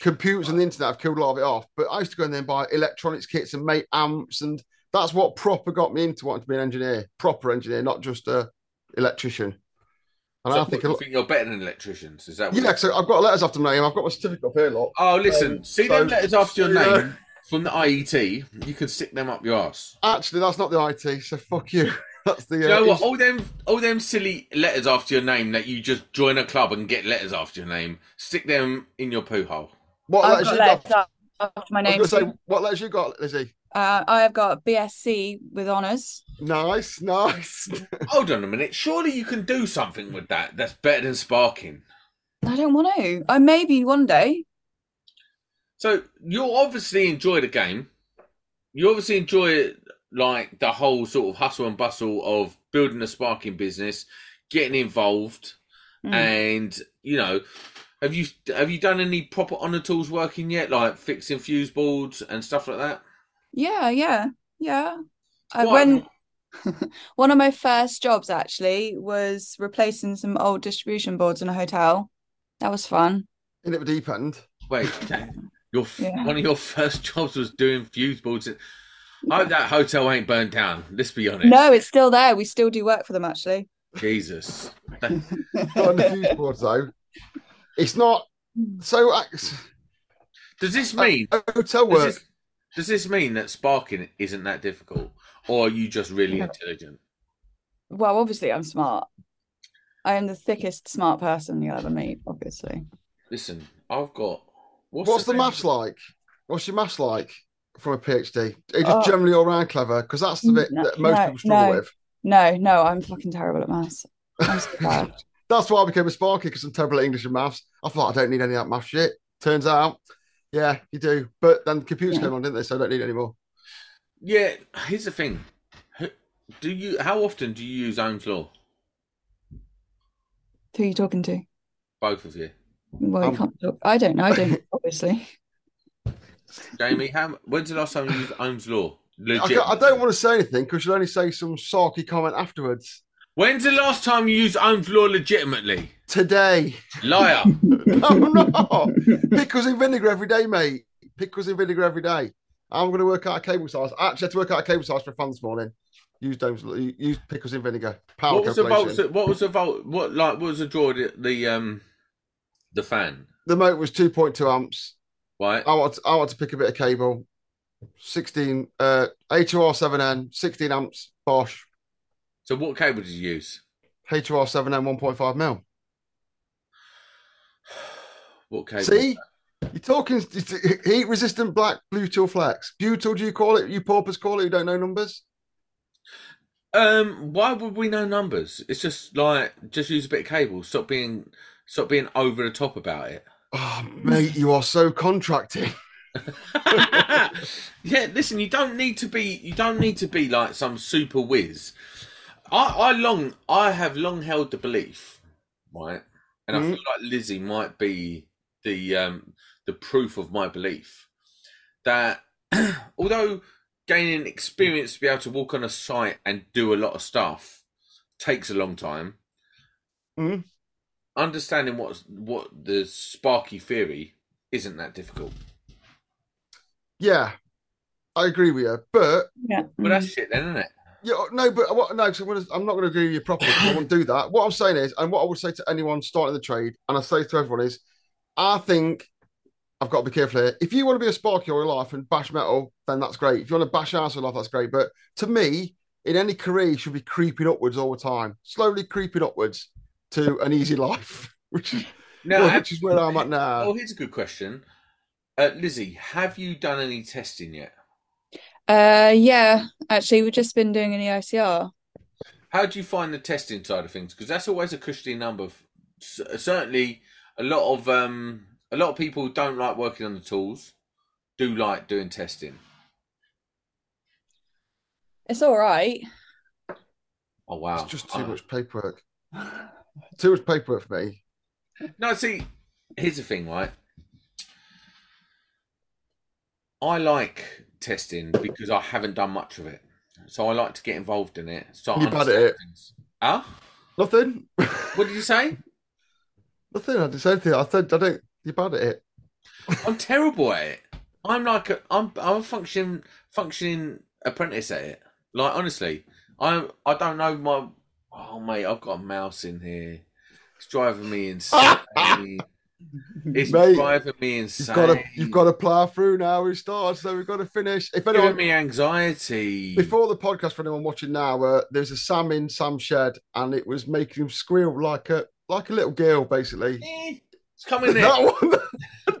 computers 0.00 0.48
and 0.48 0.58
the 0.58 0.62
internet 0.62 0.88
have 0.88 0.98
killed 0.98 1.18
a 1.18 1.20
lot 1.20 1.32
of 1.32 1.38
it 1.38 1.42
off. 1.42 1.66
But 1.76 1.86
I 1.90 2.00
used 2.00 2.12
to 2.12 2.16
go 2.16 2.24
in 2.24 2.30
there 2.30 2.38
and 2.38 2.46
buy 2.46 2.66
electronics 2.72 3.26
kits 3.26 3.54
and 3.54 3.64
make 3.64 3.86
amps, 3.92 4.40
and 4.40 4.62
that's 4.92 5.12
what 5.12 5.36
proper 5.36 5.72
got 5.72 5.92
me 5.92 6.04
into 6.04 6.26
wanting 6.26 6.42
to 6.42 6.48
be 6.48 6.54
an 6.54 6.62
engineer, 6.62 7.06
proper 7.18 7.52
engineer, 7.52 7.82
not 7.82 8.00
just 8.00 8.28
a 8.28 8.50
electrician. 8.96 9.56
And 10.44 10.52
So 10.52 10.58
I 10.58 10.62
what, 10.62 10.70
think, 10.70 10.82
a 10.82 10.86
you 10.86 10.90
lot, 10.92 10.98
think 10.98 11.12
you're 11.12 11.26
better 11.26 11.48
than 11.50 11.62
electricians? 11.62 12.28
Is 12.28 12.36
that 12.36 12.52
what 12.52 12.62
yeah. 12.62 12.74
So 12.74 12.94
I've 12.94 13.06
got 13.08 13.22
letters 13.22 13.42
after 13.42 13.60
my 13.60 13.74
name. 13.74 13.84
I've 13.84 13.94
got 13.94 14.04
my 14.04 14.10
certificate 14.10 14.44
up 14.44 14.52
here, 14.54 14.70
look. 14.70 14.92
Oh, 14.98 15.16
listen, 15.16 15.58
Um, 15.58 15.64
see 15.64 15.86
so- 15.88 15.98
them 16.00 16.08
letters 16.08 16.34
after 16.34 16.62
your 16.68 16.74
so, 16.74 16.96
you 16.96 17.02
name 17.02 17.16
from 17.48 17.64
the 17.64 17.70
IET. 17.70 18.66
You 18.66 18.74
can 18.74 18.88
stick 18.88 19.12
them 19.12 19.30
up 19.30 19.44
your 19.44 19.56
ass. 19.58 19.96
Actually, 20.02 20.40
that's 20.40 20.58
not 20.58 20.70
the 20.70 20.80
IT. 20.86 21.22
So 21.22 21.36
fuck 21.38 21.72
you. 21.72 21.90
That's 22.26 22.46
the. 22.46 22.56
Do 22.56 22.62
Uh, 22.64 22.68
you 22.80 22.86
know 22.86 22.90
what? 22.92 23.02
All 23.02 23.18
them, 23.18 23.44
all 23.66 23.80
them 23.80 24.00
silly 24.00 24.48
letters 24.54 24.86
after 24.86 25.12
your 25.14 25.22
name 25.22 25.52
that 25.52 25.66
you 25.66 25.82
just 25.82 26.10
join 26.14 26.38
a 26.38 26.44
club 26.46 26.72
and 26.72 26.88
get 26.88 27.04
letters 27.04 27.34
after 27.34 27.60
your 27.60 27.68
name. 27.68 27.98
Stick 28.16 28.46
them 28.46 28.86
in 28.96 29.12
your 29.12 29.20
poo 29.20 29.44
hole. 29.44 29.70
what 30.06 30.24
I've 30.24 30.32
letters 30.46 30.52
you 30.52 30.56
got 30.58 30.88
got? 30.88 31.10
after 31.54 31.74
my 31.74 31.80
I 31.80 31.82
was 31.82 31.90
name. 31.90 31.98
going 31.98 32.08
to 32.30 32.32
say, 32.32 32.38
what 32.46 32.62
letters 32.62 32.80
you 32.80 32.88
got, 32.88 33.20
Lizzie? 33.20 33.52
Uh, 33.74 34.04
I 34.06 34.20
have 34.22 34.32
got 34.32 34.64
BSc 34.64 35.38
with 35.52 35.68
honours. 35.68 36.22
Nice, 36.40 37.00
nice. 37.00 37.68
Hold 38.08 38.30
on 38.30 38.44
a 38.44 38.46
minute. 38.46 38.74
Surely 38.74 39.12
you 39.12 39.24
can 39.24 39.44
do 39.44 39.66
something 39.66 40.12
with 40.12 40.28
that. 40.28 40.56
That's 40.56 40.74
better 40.74 41.02
than 41.02 41.14
sparking. 41.14 41.82
I 42.46 42.54
don't 42.56 42.72
want 42.74 42.94
to. 42.96 43.24
I 43.28 43.38
maybe 43.38 43.84
one 43.84 44.06
day. 44.06 44.44
So 45.78 46.02
you 46.24 46.54
obviously 46.54 47.08
enjoy 47.08 47.40
the 47.40 47.48
game. 47.48 47.88
You 48.72 48.88
obviously 48.90 49.16
enjoy 49.16 49.72
like 50.12 50.58
the 50.60 50.70
whole 50.70 51.06
sort 51.06 51.30
of 51.30 51.36
hustle 51.36 51.66
and 51.66 51.76
bustle 51.76 52.22
of 52.24 52.56
building 52.72 53.02
a 53.02 53.06
sparking 53.06 53.56
business, 53.56 54.06
getting 54.50 54.80
involved, 54.80 55.54
Mm. 56.04 56.12
and 56.12 56.78
you 57.02 57.16
know, 57.16 57.40
have 58.02 58.12
you 58.12 58.26
have 58.48 58.70
you 58.70 58.78
done 58.78 59.00
any 59.00 59.22
proper 59.22 59.56
honor 59.58 59.80
tools 59.80 60.10
working 60.10 60.50
yet, 60.50 60.68
like 60.68 60.98
fixing 60.98 61.38
fuse 61.38 61.70
boards 61.70 62.20
and 62.20 62.44
stuff 62.44 62.68
like 62.68 62.76
that? 62.76 63.02
Yeah, 63.56 63.88
yeah, 63.90 64.26
yeah. 64.58 64.98
I 65.52 65.64
Quite- 65.64 65.72
went. 65.72 66.06
One 67.16 67.30
of 67.32 67.38
my 67.38 67.50
first 67.50 68.00
jobs 68.02 68.30
actually 68.30 68.94
was 68.96 69.56
replacing 69.58 70.14
some 70.16 70.36
old 70.38 70.62
distribution 70.62 71.16
boards 71.16 71.42
in 71.42 71.48
a 71.48 71.52
hotel. 71.54 72.10
That 72.60 72.70
was 72.70 72.86
fun. 72.86 73.26
In 73.64 73.74
at 73.74 73.80
the 73.80 73.86
deep 73.86 74.08
end. 74.08 74.38
Wait, 74.70 74.88
your 75.72 75.86
Yeah. 75.98 76.24
one 76.24 76.36
of 76.36 76.44
your 76.44 76.56
first 76.56 77.02
jobs 77.14 77.34
was 77.36 77.52
doing 77.52 77.84
fuse 77.84 78.20
boards. 78.20 78.48
I 79.30 79.36
hope 79.38 79.48
that 79.48 79.68
hotel 79.68 80.10
ain't 80.10 80.26
burned 80.28 80.52
down. 80.52 80.84
Let's 80.92 81.10
be 81.10 81.28
honest. 81.28 81.48
No, 81.48 81.72
it's 81.72 81.86
still 81.88 82.10
there. 82.10 82.36
We 82.36 82.44
still 82.44 82.70
do 82.70 82.84
work 82.84 83.06
for 83.06 83.12
them 83.14 83.24
actually. 83.24 83.68
Jesus. 83.96 84.70
Not 85.02 85.12
on 85.76 85.96
the 85.96 86.10
fuse 86.12 86.36
boards 86.36 86.60
though. 86.60 86.88
It's 87.76 87.96
not 87.96 88.26
so. 88.80 89.12
Does 90.60 90.72
this 90.72 90.94
mean 90.94 91.26
Hotel 91.32 91.86
Does 91.86 91.88
work. 91.88 92.04
this, 92.14 92.20
does 92.74 92.86
this 92.86 93.08
mean 93.08 93.34
that 93.34 93.50
sparking 93.50 94.08
isn't 94.18 94.44
that 94.44 94.62
difficult, 94.62 95.10
or 95.48 95.66
are 95.66 95.70
you 95.70 95.88
just 95.88 96.10
really 96.10 96.38
Yeah. 96.38 96.44
intelligent? 96.44 96.98
Well, 97.90 98.18
obviously 98.18 98.52
I'm 98.52 98.62
smart. 98.64 99.08
I 100.04 100.14
am 100.14 100.26
the 100.26 100.34
thickest 100.34 100.88
smart 100.88 101.20
person 101.20 101.62
you'll 101.62 101.76
ever 101.76 101.90
meet, 101.90 102.20
obviously. 102.26 102.84
Listen, 103.30 103.66
I've 103.88 104.12
got. 104.14 104.42
What's 104.90 105.24
the 105.24 105.32
name? 105.32 105.38
maths 105.38 105.64
like? 105.64 105.96
What's 106.46 106.66
your 106.66 106.76
maths 106.76 106.98
like 106.98 107.32
from 107.78 107.94
a 107.94 107.98
PhD? 107.98 108.54
Are 108.74 108.78
you 108.78 108.84
just 108.84 109.08
Oh. 109.08 109.10
generally 109.10 109.32
all 109.34 109.46
round 109.46 109.68
clever? 109.70 110.02
Because 110.02 110.20
that's 110.20 110.42
the 110.42 110.52
bit 110.52 110.70
No, 110.72 110.84
that 110.84 110.98
most 110.98 111.14
no, 111.16 111.24
people 111.24 111.38
struggle 111.38 111.66
no. 111.72 111.78
with. 111.78 111.90
No, 112.22 112.56
no, 112.56 112.82
I'm 112.82 113.00
fucking 113.02 113.32
terrible 113.32 113.62
at 113.62 113.68
maths. 113.68 114.06
I'm 114.40 114.58
so 114.60 114.70
bad. 114.80 115.14
That's 115.48 115.70
why 115.70 115.82
I 115.82 115.86
became 115.86 116.06
a 116.06 116.10
Sparky 116.10 116.48
because 116.48 116.64
I'm 116.64 116.72
terrible 116.72 116.98
at 116.98 117.04
English 117.04 117.24
and 117.26 117.34
maths. 117.34 117.62
I 117.84 117.90
thought 117.90 118.08
I 118.16 118.20
don't 118.20 118.30
need 118.30 118.40
any 118.40 118.54
of 118.54 118.60
that 118.64 118.68
maths 118.68 118.86
shit. 118.88 119.12
Turns 119.42 119.66
out, 119.66 120.00
yeah, 120.54 120.78
you 120.92 120.98
do. 120.98 121.28
But 121.40 121.64
then 121.66 121.82
computers 121.82 122.16
Yeah. 122.16 122.22
came 122.22 122.34
on, 122.34 122.42
didn't 122.42 122.54
they? 122.54 122.62
So 122.62 122.76
I 122.76 122.78
don't 122.78 122.90
need 122.90 123.02
any 123.02 123.12
more. 123.12 123.34
Yeah, 124.20 124.54
here's 124.86 125.04
the 125.04 125.10
thing. 125.10 125.44
Do 126.60 126.70
you? 126.70 126.98
How 127.00 127.24
often 127.24 127.52
do 127.54 127.64
you 127.64 127.86
use 127.86 127.98
Ohm's 127.98 128.26
law? 128.26 128.50
Who 130.76 130.82
are 130.82 130.86
you 130.86 130.94
talking 130.94 131.22
to? 131.24 131.40
Both 132.00 132.24
of 132.24 132.36
you, 132.36 132.50
Well, 132.92 133.24
Um, 133.28 133.36
can't 133.36 133.60
talk. 133.60 133.78
I 133.82 133.96
don't 133.98 134.16
know. 134.16 134.24
I 134.24 134.34
don't, 134.34 134.62
obviously. 134.72 135.26
Jamie. 136.78 137.08
How? 137.08 137.38
When's 137.44 137.70
the 137.70 137.76
last 137.76 137.92
time 137.94 138.10
you 138.10 138.16
used 138.18 138.32
Ohm's 138.38 138.68
law? 138.68 138.98
I, 139.18 139.22
Legit. 139.22 139.58
ca- 139.58 139.70
I 139.72 139.76
don't 139.76 139.98
want 140.00 140.10
to 140.12 140.16
say 140.16 140.34
anything 140.34 140.64
because 140.64 140.84
you'll 140.84 140.94
only 140.94 141.06
say 141.06 141.30
some 141.30 141.56
sarky 141.56 142.06
comment 142.06 142.34
afterwards. 142.36 143.02
When's 143.36 143.64
the 143.64 143.72
last 143.72 144.04
time 144.04 144.28
you 144.28 144.36
used 144.36 144.56
Ohm's 144.56 144.88
law 144.88 145.06
legitimately? 145.06 145.90
Today. 146.06 146.76
Liar. 147.02 147.42
no. 147.62 148.94
Pickles 149.30 149.66
in 149.66 149.78
vinegar 149.78 150.08
every 150.08 150.28
day, 150.28 150.46
mate. 150.46 150.84
Pickles 151.16 151.48
in 151.48 151.56
vinegar 151.56 151.82
every 151.82 152.02
day. 152.02 152.30
I'm 152.70 152.88
going 152.88 153.00
to 153.00 153.06
work 153.06 153.26
out 153.26 153.38
a 153.38 153.40
cable 153.40 153.68
size. 153.68 153.90
I 153.98 154.10
actually 154.10 154.26
had 154.26 154.32
to 154.32 154.38
work 154.38 154.50
out 154.52 154.60
a 154.60 154.62
cable 154.62 154.84
size 154.84 155.02
for 155.02 155.10
a 155.10 155.14
fan 155.14 155.30
this 155.30 155.42
morning. 155.42 155.72
Use 156.20 156.38
those. 156.38 156.62
Use 156.64 157.18
pickles 157.28 157.54
in 157.54 157.62
vinegar. 157.62 157.98
Power 158.16 158.36
what 158.36 158.44
was 158.46 158.56
the 158.56 158.62
volt? 158.62 159.10
What 159.10 159.28
was 159.28 159.40
the 159.40 159.48
volt? 159.48 159.84
What 159.84 160.12
like? 160.14 160.34
What 160.34 160.40
was 160.42 160.58
the 160.60 160.66
draw? 160.66 160.92
The, 160.92 161.12
the 161.18 161.48
um, 161.48 161.80
the 162.72 162.82
fan, 162.82 163.26
The 163.46 163.56
motor 163.56 163.76
was 163.76 163.90
2.2 163.90 164.52
amps. 164.52 164.94
right? 165.40 165.62
I 165.66 165.74
want. 165.74 165.94
To, 165.94 166.00
I 166.06 166.14
want 166.16 166.30
to 166.30 166.36
pick 166.36 166.52
a 166.52 166.56
bit 166.56 166.68
of 166.68 166.74
cable. 166.76 167.26
16 167.98 168.68
uh 168.80 169.08
H07RN, 169.30 170.34
16 170.34 170.72
amps. 170.72 171.12
Bosch. 171.26 171.64
So 172.44 172.56
what 172.56 172.76
cable 172.76 173.02
did 173.02 173.10
you 173.10 173.30
use? 173.30 173.62
H07RN 174.10 174.98
1.5 174.98 175.36
mil. 175.36 175.62
What 178.50 178.68
cable? 178.68 178.84
See, 178.84 179.16
you're 179.62 179.80
talking 179.80 180.20
heat 180.20 181.08
resistant 181.08 181.54
black 181.54 181.78
Bluetooth 181.92 182.30
flex. 182.30 182.74
Butyl, 182.78 183.16
do 183.16 183.24
you 183.24 183.32
call 183.32 183.56
it? 183.56 183.68
You 183.68 183.80
paupers 183.80 184.16
call 184.16 184.38
it? 184.38 184.44
You 184.44 184.50
don't 184.50 184.66
know 184.66 184.76
numbers. 184.76 185.22
Um, 186.74 187.32
why 187.32 187.52
would 187.54 187.76
we 187.76 187.88
know 187.88 188.04
numbers? 188.04 188.62
It's 188.68 188.80
just 188.80 189.16
like 189.16 189.54
just 189.70 189.90
use 189.90 190.06
a 190.06 190.08
bit 190.08 190.20
of 190.20 190.26
cable. 190.26 190.62
Stop 190.62 190.86
being 190.86 191.30
stop 191.66 191.88
being 191.88 192.08
over 192.14 192.44
the 192.44 192.50
top 192.50 192.76
about 192.76 193.10
it. 193.10 193.24
Oh, 193.52 193.88
mate, 194.02 194.36
you 194.36 194.52
are 194.52 194.62
so 194.62 194.92
contracting. 194.92 195.72
yeah, 197.82 198.06
listen, 198.12 198.38
you 198.38 198.48
don't 198.48 198.76
need 198.76 198.98
to 198.98 199.08
be 199.08 199.40
you 199.42 199.54
don't 199.54 199.80
need 199.80 199.96
to 199.96 200.06
be 200.06 200.28
like 200.28 200.54
some 200.54 200.78
super 200.78 201.20
whiz. 201.20 201.72
I, 202.50 202.64
I 202.66 202.92
long 202.92 203.34
I 203.48 203.70
have 203.72 203.96
long 203.96 204.22
held 204.22 204.50
the 204.50 204.56
belief, 204.58 205.20
right? 205.72 206.02
And 206.46 206.56
I 206.56 206.60
Mhm. 206.60 206.70
feel 206.70 206.78
like 206.86 207.00
Lizzie 207.10 207.38
might 207.38 207.78
be 207.78 208.28
the 208.62 208.96
um 208.96 209.34
the 209.66 209.72
proof 209.72 210.18
of 210.18 210.32
my 210.32 210.48
belief 210.48 211.08
that 211.84 212.22
although 212.98 213.42
gaining 213.86 214.26
experience 214.26 214.94
to 214.94 215.00
be 215.00 215.06
able 215.08 215.20
to 215.20 215.30
walk 215.30 215.54
on 215.54 215.64
a 215.64 215.68
site 215.68 216.18
and 216.24 216.44
do 216.52 216.72
a 216.72 216.76
lot 216.76 216.94
of 216.94 217.02
stuff 217.02 217.62
takes 218.18 218.50
a 218.50 218.54
long 218.54 218.76
time. 218.76 219.18
Mhm. 220.18 220.44
Understanding 221.16 221.76
what 221.76 222.02
what 222.08 222.64
the 222.64 222.84
Sparky 222.86 223.58
theory 223.58 224.14
isn't 224.52 224.76
that 224.76 224.94
difficult. 224.94 225.32
Yeah, 226.98 227.32
I 228.16 228.26
agree 228.26 228.50
with 228.50 228.64
you. 228.64 228.78
But 228.92 229.26
Yeah. 229.48 229.62
But 229.76 229.88
that's 229.90 230.06
shit 230.06 230.28
then, 230.30 230.44
isn't 230.44 230.56
it? 230.58 230.72
Yeah, 231.04 231.14
no, 231.32 231.50
but 231.50 231.76
what, 231.76 231.94
no, 231.94 232.10
so 232.12 232.24
I'm, 232.24 232.28
gonna, 232.34 232.46
I'm 232.52 232.64
not 232.64 232.72
going 232.72 232.84
to 232.84 232.88
agree 232.88 233.04
with 233.04 233.14
you 233.14 233.20
properly. 233.20 233.52
I 233.58 233.74
won't 233.74 233.90
do 233.90 234.04
that. 234.04 234.32
What 234.32 234.44
I'm 234.44 234.50
saying 234.50 234.76
is, 234.76 234.94
and 234.96 235.12
what 235.12 235.22
I 235.22 235.26
would 235.26 235.38
say 235.38 235.52
to 235.52 235.64
anyone 235.68 236.00
starting 236.00 236.32
the 236.32 236.40
trade, 236.40 236.74
and 236.88 236.96
I 236.96 237.02
say 237.02 237.24
to 237.24 237.36
everyone 237.36 237.60
is, 237.60 237.80
I 238.36 238.58
think 238.58 239.06
I've 239.80 239.90
got 239.90 239.98
to 239.98 240.10
be 240.10 240.14
careful 240.14 240.40
here. 240.40 240.56
If 240.62 240.72
you 240.72 240.86
want 240.86 240.96
to 240.96 241.04
be 241.04 241.10
a 241.10 241.12
sparky 241.12 241.50
all 241.50 241.58
your 241.58 241.66
life 241.66 241.92
and 241.92 242.08
bash 242.08 242.32
metal, 242.32 242.72
then 242.86 243.00
that's 243.00 243.18
great. 243.18 243.42
If 243.42 243.50
you 243.50 243.56
want 243.58 243.70
to 243.70 243.78
bash 243.78 243.92
ass 243.92 244.16
all 244.16 244.22
your 244.22 244.30
life, 244.30 244.34
that's 244.34 244.48
great. 244.48 244.72
But 244.72 244.88
to 245.16 245.26
me, 245.26 245.74
in 246.06 246.16
any 246.16 246.34
career, 246.34 246.70
you 246.70 246.78
should 246.78 246.94
be 246.94 247.00
creeping 247.00 247.46
upwards 247.48 247.76
all 247.76 247.90
the 247.94 248.00
time, 248.02 248.38
slowly 248.42 248.84
creeping 248.84 249.22
upwards 249.22 249.70
to 250.12 250.38
an 250.40 250.52
easy 250.52 250.76
life, 250.90 251.34
which 251.50 251.74
is 251.74 251.84
Now, 252.24 252.40
well, 252.40 252.54
which 252.56 252.72
is 252.72 252.82
where 252.82 252.98
I'm 252.98 253.16
at 253.18 253.28
now. 253.28 253.64
oh, 253.64 253.74
here's 253.74 253.92
a 253.92 253.96
good 253.96 254.10
question. 254.10 254.64
Uh, 255.36 255.50
Lizzie, 255.56 255.94
have 255.94 256.38
you 256.38 256.54
done 256.54 256.80
any 256.80 257.02
testing 257.02 257.54
yet? 257.54 257.74
Uh, 258.66 259.12
yeah, 259.14 259.66
actually, 259.90 260.22
we've 260.22 260.32
just 260.32 260.54
been 260.54 260.72
doing 260.72 260.94
an 260.94 261.00
EICR. 261.00 261.70
How 262.50 262.66
do 262.66 262.78
you 262.78 262.84
find 262.84 263.12
the 263.12 263.18
testing 263.18 263.62
side 263.64 263.84
of 263.84 263.90
things? 263.90 264.14
Because 264.14 264.28
that's 264.28 264.48
always 264.48 264.72
a 264.72 264.78
cushy 264.78 265.14
number. 265.14 265.48
C- 266.00 266.24
Certainly, 266.38 267.02
a 267.38 267.42
lot 267.42 267.74
of 267.74 267.88
um, 267.88 268.46
a 268.70 268.76
lot 268.76 268.90
of 268.90 268.96
people 268.96 269.26
who 269.26 269.32
don't 269.32 269.58
like 269.58 269.76
working 269.76 270.06
on 270.06 270.14
the 270.14 270.20
tools. 270.20 270.72
Do 271.36 271.54
like 271.56 271.88
doing 271.88 272.08
testing. 272.10 272.58
It's 275.28 275.42
all 275.42 275.58
right. 275.58 276.00
Oh 277.48 277.56
wow! 277.56 277.82
It's 277.82 277.90
just 277.90 278.08
too 278.08 278.20
Uh, 278.20 278.26
much 278.28 278.46
paperwork. 278.48 279.02
Too 280.18 280.32
much 280.32 280.44
paperwork 280.44 280.88
for 280.88 281.04
me. 281.04 281.22
No, 281.98 282.14
see, 282.14 282.42
here's 282.96 283.16
the 283.16 283.22
thing, 283.22 283.48
right? 283.48 283.70
I 286.82 286.98
like 286.98 287.44
testing 287.84 288.32
because 288.32 288.70
I 288.70 288.80
haven't 288.80 289.14
done 289.14 289.30
much 289.30 289.58
of 289.58 289.66
it, 289.66 289.80
so 290.26 290.48
I 290.48 290.52
like 290.54 290.74
to 290.74 290.82
get 290.82 290.96
involved 290.96 291.38
in 291.38 291.48
it. 291.48 291.66
Start 291.72 292.00
You're 292.00 292.10
bad 292.10 292.28
at 292.28 292.34
it. 292.34 292.56
things. 292.64 292.92
Huh? 293.22 293.42
Nothing. 293.98 294.44
What 294.56 295.06
did 295.06 295.14
you 295.14 295.22
say? 295.22 295.56
Nothing. 296.74 296.96
I 296.96 297.06
didn't 297.06 297.20
say 297.20 297.32
anything. 297.32 297.54
I 297.54 297.64
said 297.66 297.92
I 297.92 297.98
don't. 297.98 298.20
You're 298.42 298.54
bad 298.54 298.74
at 298.74 298.82
it. 298.82 299.02
I'm 299.86 299.96
terrible 299.96 300.52
at 300.52 300.66
it. 300.66 300.80
I'm 301.24 301.44
like 301.44 301.70
a, 301.70 301.80
I'm 301.90 302.12
I'm 302.20 302.36
a 302.38 302.42
function 302.42 303.04
functioning 303.30 304.00
apprentice 304.26 304.70
at 304.70 304.82
it. 304.82 305.02
Like 305.32 305.54
honestly, 305.54 306.04
I 306.40 306.68
I 306.84 306.94
don't 306.94 307.16
know 307.18 307.36
my. 307.36 307.68
Oh 308.12 308.40
mate, 308.40 308.66
I've 308.66 308.80
got 308.80 309.00
a 309.00 309.02
mouse 309.02 309.44
in 309.44 309.60
here. 309.60 310.00
It's 310.56 310.66
driving 310.66 311.10
me 311.10 311.28
insane. 311.30 312.40
It's 313.26 313.50
Mate, 313.52 313.74
driving 313.74 314.12
me 314.20 314.34
You've 314.36 314.42
insane. 314.44 314.74
got 314.76 314.86
to. 314.94 315.02
You've 315.14 315.30
got 315.30 315.44
to 315.44 315.52
plough 315.52 315.86
through 315.86 316.18
now. 316.18 316.42
We 316.42 316.54
started, 316.54 317.00
so 317.00 317.16
we've 317.16 317.26
got 317.26 317.38
to 317.38 317.46
finish. 317.46 317.90
If 317.94 318.06
anyone 318.06 318.36
me 318.36 318.50
anxiety. 318.50 319.74
before 319.76 320.06
the 320.08 320.16
podcast, 320.16 320.52
for 320.52 320.62
anyone 320.62 320.82
watching 320.82 321.12
now, 321.12 321.42
uh, 321.42 321.62
there's 321.70 321.90
a 321.90 321.96
Sam 321.96 322.32
in 322.32 322.48
Sam's 322.48 322.82
shed, 322.82 323.14
and 323.34 323.54
it 323.54 323.66
was 323.66 323.86
making 323.86 324.24
him 324.24 324.30
squeal 324.30 324.80
like 324.82 325.10
a 325.10 325.26
like 325.48 325.70
a 325.70 325.72
little 325.72 325.90
girl, 325.92 326.24
basically. 326.24 326.78
It's 326.82 327.64
coming 327.64 327.90
in. 327.90 327.96
that 328.02 328.22
one. 328.22 328.50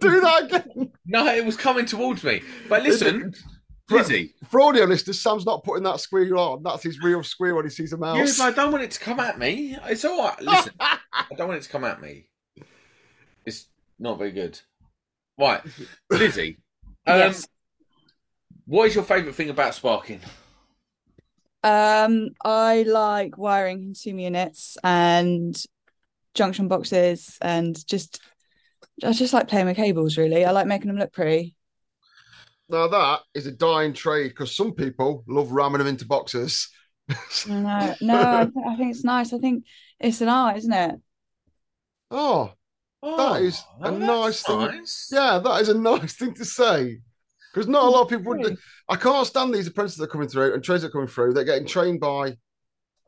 Do 0.00 0.20
that 0.20 0.44
again. 0.44 0.92
No, 1.06 1.26
it 1.26 1.44
was 1.44 1.56
coming 1.56 1.86
towards 1.86 2.24
me. 2.24 2.42
But 2.68 2.82
listen, 2.82 3.32
For- 3.88 3.98
Lizzie, 3.98 4.34
For 4.48 4.60
audio 4.60 4.84
listeners, 4.84 5.20
Sam's 5.20 5.46
not 5.46 5.62
putting 5.64 5.84
that 5.84 6.00
squeal 6.00 6.38
on. 6.38 6.62
That's 6.62 6.82
his 6.82 6.98
real 7.00 7.22
squeal 7.22 7.56
when 7.56 7.64
he 7.64 7.70
sees 7.70 7.92
a 7.92 7.96
yeah, 7.96 8.00
mouse. 8.00 8.38
but 8.38 8.44
I 8.44 8.50
don't 8.50 8.72
want 8.72 8.84
it 8.84 8.90
to 8.92 9.00
come 9.00 9.20
at 9.20 9.38
me. 9.38 9.76
It's 9.86 10.04
all 10.04 10.24
right. 10.24 10.40
Listen, 10.40 10.72
I 10.80 10.96
don't 11.36 11.48
want 11.48 11.58
it 11.60 11.62
to 11.64 11.68
come 11.68 11.84
at 11.84 12.00
me. 12.00 12.28
It's 14.04 14.10
not 14.10 14.18
very 14.18 14.32
good. 14.32 14.60
Right, 15.40 15.62
Lizzie. 16.10 16.58
Um, 17.06 17.18
Yes. 17.20 17.48
What 18.66 18.88
is 18.88 18.94
your 18.94 19.02
favourite 19.04 19.34
thing 19.34 19.48
about 19.48 19.74
sparking? 19.74 20.20
Um, 21.62 22.28
I 22.44 22.82
like 22.82 23.38
wiring 23.38 23.78
consumer 23.78 24.20
units 24.20 24.76
and 24.84 25.56
junction 26.34 26.68
boxes 26.68 27.38
and 27.40 27.74
just 27.86 28.20
I 29.02 29.12
just 29.12 29.32
like 29.32 29.48
playing 29.48 29.64
with 29.68 29.76
cables 29.76 30.18
really. 30.18 30.44
I 30.44 30.50
like 30.50 30.66
making 30.66 30.88
them 30.88 30.98
look 30.98 31.12
pretty. 31.14 31.54
now 32.68 32.86
that 32.88 33.20
is 33.34 33.46
a 33.46 33.52
dying 33.52 33.94
trade 33.94 34.28
because 34.28 34.54
some 34.54 34.72
people 34.74 35.24
love 35.26 35.50
ramming 35.50 35.78
them 35.78 35.86
into 35.88 36.04
boxes. 36.04 36.68
No, 37.48 37.94
no, 38.02 38.20
I, 38.20 38.44
th- 38.44 38.66
I 38.66 38.76
think 38.76 38.90
it's 38.90 39.04
nice. 39.04 39.32
I 39.32 39.38
think 39.38 39.64
it's 39.98 40.20
an 40.20 40.28
art, 40.28 40.58
isn't 40.58 40.72
it? 40.72 40.94
oh, 42.10 42.52
That 43.16 43.42
is 43.42 43.62
a 43.82 43.90
that's 43.92 43.98
nice 43.98 44.42
thing. 44.42 44.58
nice. 44.60 45.08
yeah, 45.12 45.38
that 45.38 45.60
is 45.60 45.68
a 45.68 45.78
nice 45.78 46.14
thing 46.14 46.34
to 46.34 46.44
say. 46.44 46.98
Because 47.52 47.68
not 47.68 47.84
a 47.84 47.88
lot 47.90 48.02
of 48.02 48.08
people 48.08 48.34
would. 48.36 48.56
I 48.88 48.96
can't 48.96 49.26
stand 49.26 49.54
these 49.54 49.66
apprentices 49.68 49.98
that 49.98 50.04
are 50.04 50.08
coming 50.08 50.28
through 50.28 50.54
and 50.54 50.62
trades 50.64 50.82
that 50.82 50.88
are 50.88 50.92
coming 50.92 51.06
through. 51.06 51.34
They're 51.34 51.44
getting 51.44 51.66
trained 51.66 52.00
by 52.00 52.36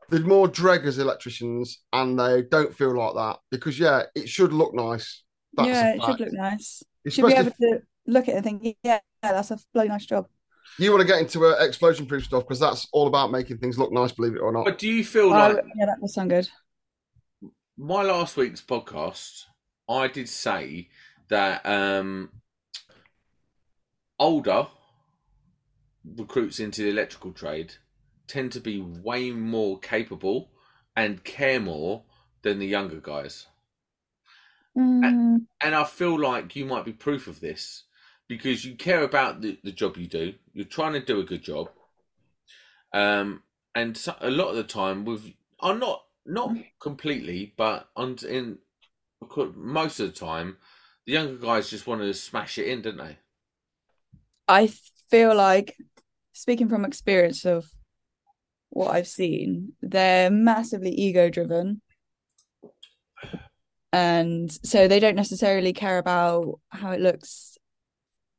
the 0.09 0.21
more 0.21 0.47
dreggers 0.47 0.99
electricians, 0.99 1.79
and 1.91 2.17
they 2.17 2.43
don't 2.43 2.73
feel 2.73 2.95
like 2.97 3.13
that 3.15 3.39
because 3.51 3.77
yeah, 3.79 4.03
it 4.15 4.29
should 4.29 4.53
look 4.53 4.73
nice. 4.73 5.23
That's 5.53 5.67
yeah, 5.67 5.93
a 5.93 5.95
it 5.95 6.01
should 6.03 6.19
look 6.21 6.33
nice. 6.33 6.83
Should 7.09 7.25
be 7.27 7.33
able 7.33 7.47
if 7.47 7.57
to 7.57 7.79
look 8.05 8.27
at 8.29 8.35
it 8.35 8.37
and 8.37 8.43
think, 8.45 8.77
yeah, 8.83 8.99
that's 9.21 9.51
a 9.51 9.59
bloody 9.73 9.89
nice 9.89 10.05
job. 10.05 10.27
you 10.77 10.91
want 10.91 11.01
to 11.01 11.07
get 11.07 11.19
into 11.21 11.45
uh, 11.45 11.55
explosion 11.63 12.05
proof 12.05 12.23
stuff 12.25 12.43
because 12.43 12.59
that's 12.59 12.87
all 12.93 13.07
about 13.07 13.31
making 13.31 13.57
things 13.57 13.77
look 13.77 13.91
nice. 13.91 14.11
Believe 14.13 14.35
it 14.35 14.39
or 14.41 14.51
not. 14.53 14.63
But 14.65 14.77
do 14.77 14.87
you 14.87 15.03
feel 15.03 15.25
Oh, 15.25 15.29
like 15.29 15.57
yeah, 15.75 15.87
that 15.87 15.99
does 15.99 16.13
sound 16.13 16.29
good. 16.29 16.47
my 17.77 18.03
last 18.03 18.37
week's 18.37 18.61
podcast, 18.61 19.43
I 19.89 20.07
did 20.07 20.29
say 20.29 20.89
that 21.29 21.65
um, 21.65 22.31
older 24.19 24.67
recruits 26.03 26.59
into 26.59 26.83
the 26.83 26.89
electrical 26.89 27.31
trade 27.31 27.75
tend 28.27 28.51
to 28.53 28.59
be 28.59 28.79
way 28.81 29.31
more 29.31 29.79
capable 29.79 30.51
and 30.95 31.23
care 31.23 31.59
more 31.59 32.03
than 32.41 32.59
the 32.59 32.67
younger 32.67 32.99
guys. 32.99 33.47
Mm, 34.77 35.47
And 35.61 35.75
I 35.75 35.83
feel 35.83 36.19
like 36.19 36.55
you 36.55 36.65
might 36.65 36.85
be 36.85 36.93
proof 36.93 37.27
of 37.27 37.39
this 37.39 37.83
because 38.27 38.65
you 38.65 38.75
care 38.75 39.03
about 39.03 39.41
the, 39.41 39.57
the 39.63 39.71
job 39.71 39.97
you 39.97 40.07
do. 40.07 40.33
You're 40.53 40.65
trying 40.65 40.93
to 40.93 40.99
do 40.99 41.19
a 41.19 41.23
good 41.23 41.43
job. 41.43 41.69
Um, 42.93 43.43
and 43.75 43.97
so, 43.97 44.15
a 44.19 44.29
lot 44.31 44.49
of 44.49 44.55
the 44.55 44.63
time, 44.63 45.05
with 45.05 45.33
I'm 45.61 45.79
not 45.79 46.03
not 46.25 46.57
completely, 46.79 47.53
but 47.57 47.89
on 47.95 48.17
in 48.27 48.59
most 49.55 49.99
of 49.99 50.07
the 50.07 50.19
time, 50.19 50.57
the 51.05 51.13
younger 51.13 51.35
guys 51.35 51.69
just 51.69 51.87
want 51.87 52.01
to 52.01 52.13
smash 52.13 52.57
it 52.57 52.67
in, 52.67 52.81
don't 52.81 52.97
they? 52.97 53.17
I 54.47 54.71
feel 55.09 55.35
like, 55.35 55.75
speaking 56.33 56.69
from 56.69 56.85
experience 56.85 57.45
of 57.45 57.65
what 58.69 58.93
I've 58.93 59.07
seen, 59.07 59.73
they're 59.81 60.29
massively 60.29 60.91
ego 60.91 61.29
driven. 61.29 61.81
And 63.93 64.51
so 64.51 64.87
they 64.87 64.99
don't 64.99 65.15
necessarily 65.15 65.73
care 65.73 65.97
about 65.97 66.59
how 66.69 66.91
it 66.91 66.99
looks 66.99 67.57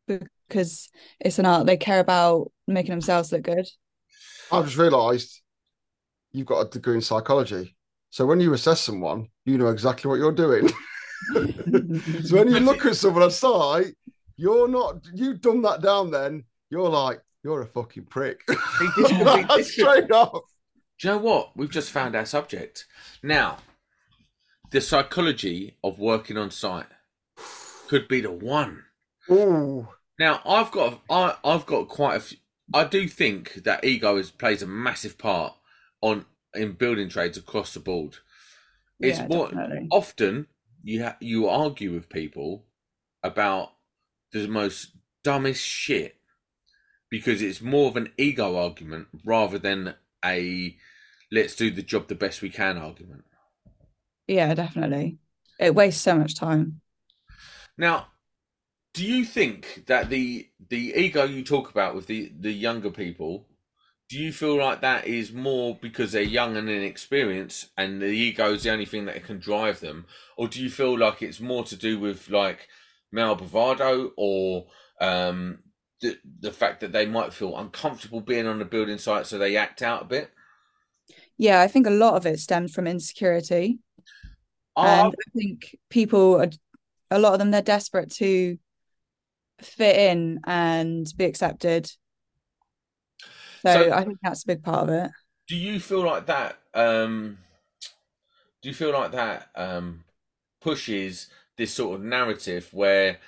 because 0.07 0.89
it's 1.21 1.39
an 1.39 1.47
art. 1.47 1.67
They 1.67 1.77
care 1.77 2.01
about 2.01 2.53
making 2.67 2.91
themselves 2.91 3.33
look 3.33 3.43
good. 3.43 3.67
I've 4.53 4.67
just 4.67 4.77
realised 4.77 5.41
you've 6.33 6.47
got 6.47 6.67
a 6.67 6.71
degree 6.71 6.95
in 6.95 7.01
psychology. 7.01 7.77
So 8.11 8.25
when 8.27 8.41
you 8.41 8.53
assess 8.53 8.81
someone, 8.81 9.29
you 9.49 9.59
know 9.59 9.69
exactly 9.69 10.09
what 10.09 10.19
you're 10.19 10.33
doing. 10.33 10.69
so 12.25 12.37
when 12.37 12.49
you 12.49 12.61
look 12.61 12.85
at 12.85 12.97
someone 12.97 13.23
on 13.23 13.31
site, 13.31 13.95
you're 14.37 14.69
not, 14.69 15.01
you've 15.15 15.41
done 15.41 15.63
that 15.63 15.83
down 15.83 16.11
then, 16.11 16.45
you're 16.71 16.89
like, 16.89 17.21
you're 17.43 17.63
a 17.63 17.67
fucking 17.67 18.05
prick. 18.05 18.47
this 18.47 18.59
could 19.09 19.19
be- 19.19 19.25
this 19.25 19.47
could- 19.49 19.65
Straight 19.67 20.11
off. 20.13 20.43
Do 21.01 21.09
you 21.09 21.15
know 21.15 21.21
what? 21.21 21.57
We've 21.57 21.71
just 21.71 21.93
found 21.93 22.17
our 22.17 22.27
subject. 22.27 22.87
Now, 23.23 23.59
the 24.71 24.81
psychology 24.81 25.77
of 25.85 25.99
working 25.99 26.37
on 26.37 26.51
site 26.51 26.87
could 27.87 28.09
be 28.09 28.21
the 28.21 28.33
one. 28.33 28.83
Ooh. 29.31 29.89
Now, 30.19 30.41
I've 30.45 30.73
got, 30.73 31.01
I, 31.09 31.37
I've 31.45 31.67
got 31.67 31.89
quite 31.89 32.17
a. 32.17 32.21
Few, 32.21 32.39
I 32.75 32.85
do 32.85 33.07
think 33.07 33.63
that 33.65 33.85
ego 33.85 34.17
is, 34.17 34.33
plays 34.33 34.61
a 34.63 34.67
massive 34.67 35.17
part 35.17 35.55
on 36.01 36.27
in 36.55 36.73
building 36.73 37.09
trades 37.09 37.39
across 37.39 37.75
the 37.75 37.81
board. 37.81 38.17
It's 39.03 39.23
Yeah, 39.23 39.29
more 39.29 39.51
definitely. 39.51 39.91
often 39.91 40.47
you 40.83 41.05
ha- 41.05 41.17
you 41.21 41.49
argue 41.49 41.93
with 41.95 42.09
people 42.09 42.67
about 43.23 43.75
the 44.33 44.49
most 44.49 44.93
dumbest 45.25 45.65
shit 45.65 46.17
because 47.11 47.43
it's 47.43 47.61
more 47.63 47.89
of 47.89 47.97
an 47.97 48.13
ego 48.19 48.57
argument 48.57 49.09
rather 49.25 49.59
than 49.59 49.95
a 50.25 50.77
let's 51.33 51.57
do 51.57 51.71
the 51.71 51.83
job 51.83 52.09
the 52.09 52.15
best 52.15 52.43
we 52.43 52.51
can 52.51 52.79
argument. 52.79 53.25
Yeah, 54.27 54.55
definitely. 54.55 55.19
It 55.59 55.75
wastes 55.75 56.03
so 56.03 56.17
much 56.17 56.35
time. 56.35 56.81
Now, 57.77 58.09
do 58.95 59.05
you 59.05 59.25
think 59.25 59.85
that 59.87 60.11
the 60.11 60.51
the 60.71 60.95
ego 60.97 61.25
you 61.25 61.45
talk 61.45 61.71
about 61.71 61.95
with 61.97 62.07
the 62.07 62.33
the 62.41 62.53
younger 62.53 62.91
people, 62.91 63.49
do 64.09 64.19
you 64.19 64.33
feel 64.33 64.57
like 64.57 64.81
that 64.81 65.07
is 65.07 65.33
more 65.33 65.77
because 65.81 66.13
they're 66.13 66.23
young 66.23 66.57
and 66.57 66.69
inexperienced, 66.69 67.69
and 67.77 68.01
the 68.01 68.07
ego 68.07 68.55
is 68.55 68.63
the 68.63 68.71
only 68.71 68.87
thing 68.87 69.05
that 69.05 69.25
can 69.25 69.39
drive 69.39 69.81
them, 69.81 70.07
or 70.37 70.49
do 70.49 70.63
you 70.63 70.71
feel 70.71 70.99
like 70.99 71.23
it's 71.23 71.41
more 71.41 71.65
to 71.65 71.77
do 71.77 71.99
with 71.99 72.31
like 72.31 72.69
male 73.13 73.35
bravado 73.35 74.13
or 74.17 74.67
um, 75.01 75.59
the 76.01 76.17
the 76.41 76.53
fact 76.53 76.81
that 76.81 76.93
they 76.93 77.07
might 77.07 77.33
feel 77.33 77.57
uncomfortable 77.57 78.21
being 78.21 78.47
on 78.47 78.59
the 78.59 78.65
building 78.65 78.99
site, 78.99 79.27
so 79.27 79.37
they 79.37 79.57
act 79.57 79.83
out 79.83 80.03
a 80.03 80.07
bit. 80.07 80.31
Yeah, 81.37 81.61
I 81.61 81.69
think 81.69 81.87
a 81.87 81.91
lot 81.91 82.15
of 82.15 82.27
it 82.27 82.41
stems 82.41 82.73
from 82.73 82.87
insecurity. 82.87 83.79
Oh, 84.77 84.83
and 84.85 85.13
I 85.13 85.39
think 85.39 85.77
people 85.91 86.41
are 86.41 86.51
a 87.11 87.19
lot 87.19 87.33
of 87.33 87.39
them 87.39 87.51
they're 87.51 87.63
desperate 87.63 88.11
to 88.13 88.59
fit 89.61 89.97
in 89.97 90.41
and 90.45 91.07
be 91.17 91.25
accepted. 91.25 91.91
So, 93.63 93.73
So- 93.73 93.93
I 93.93 94.05
think 94.05 94.19
that's 94.23 94.43
a 94.45 94.47
big 94.47 94.63
part 94.63 94.89
of 94.89 94.95
it. 94.95 95.11
do 95.49 95.57
you 95.57 95.81
feel 95.81 96.05
like 96.05 96.27
that? 96.27 96.59
Um, 96.75 97.39
do 98.63 98.69
you 98.69 98.75
feel 98.75 98.93
like 98.93 99.13
that 99.13 99.49
um, 99.55 100.05
pushes 100.61 101.29
this 101.57 101.73
sort 101.73 101.99
of 101.99 102.05
narrative 102.05 102.69
where 102.73 103.19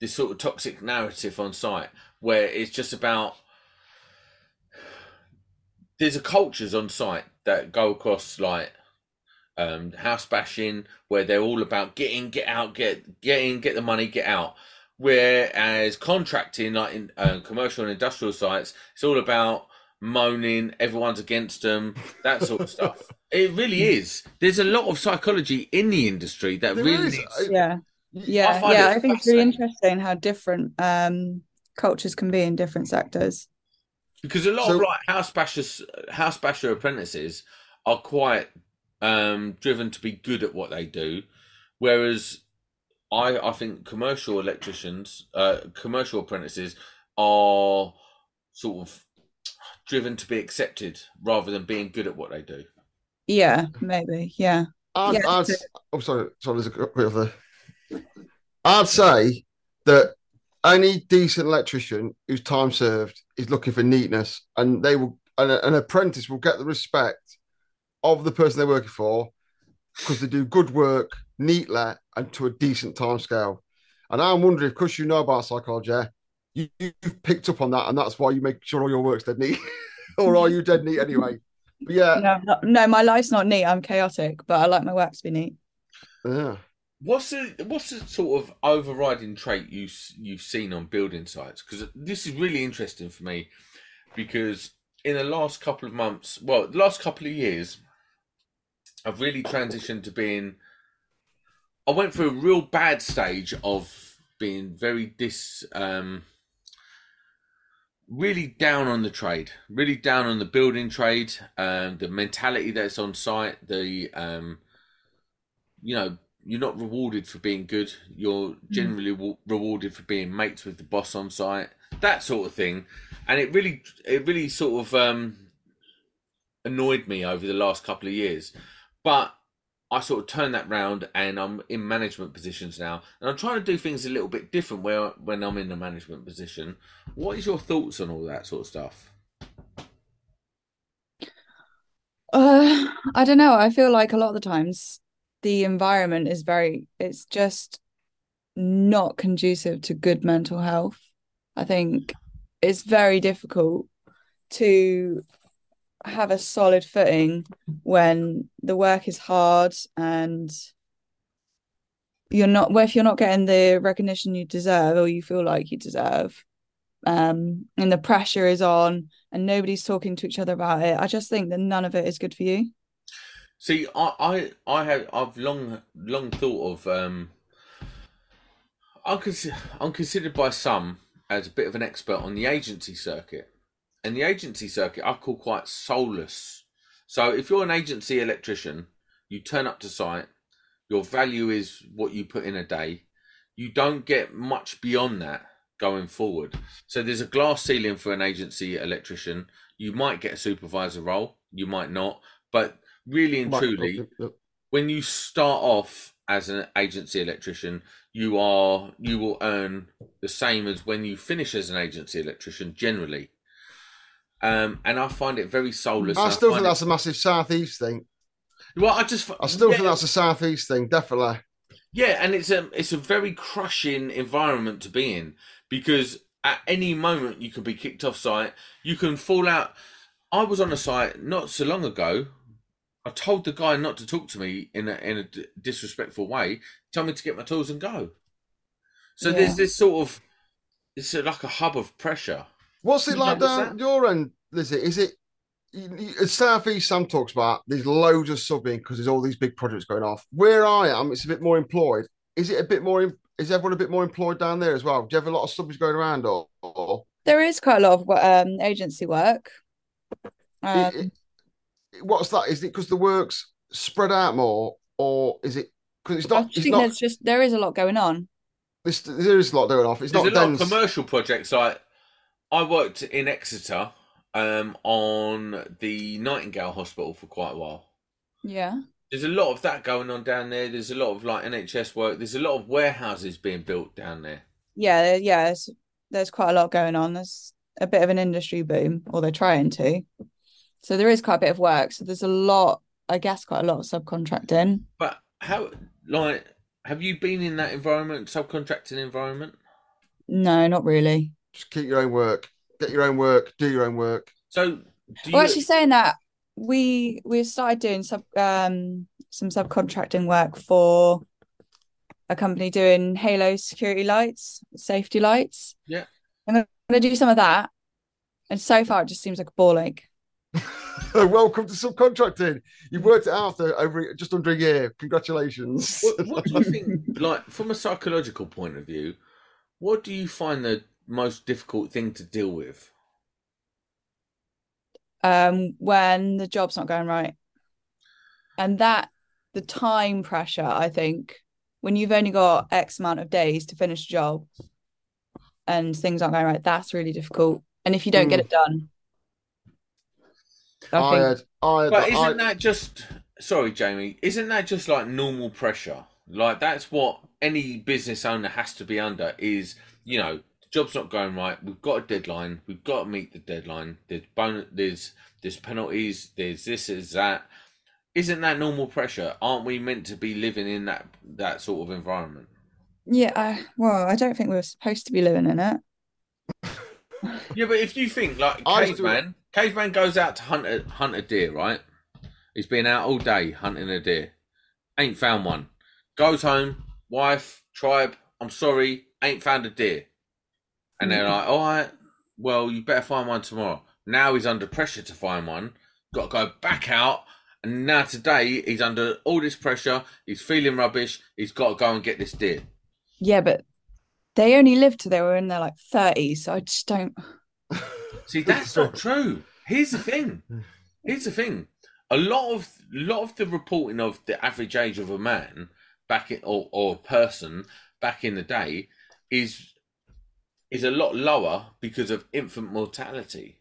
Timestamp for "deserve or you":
164.44-165.22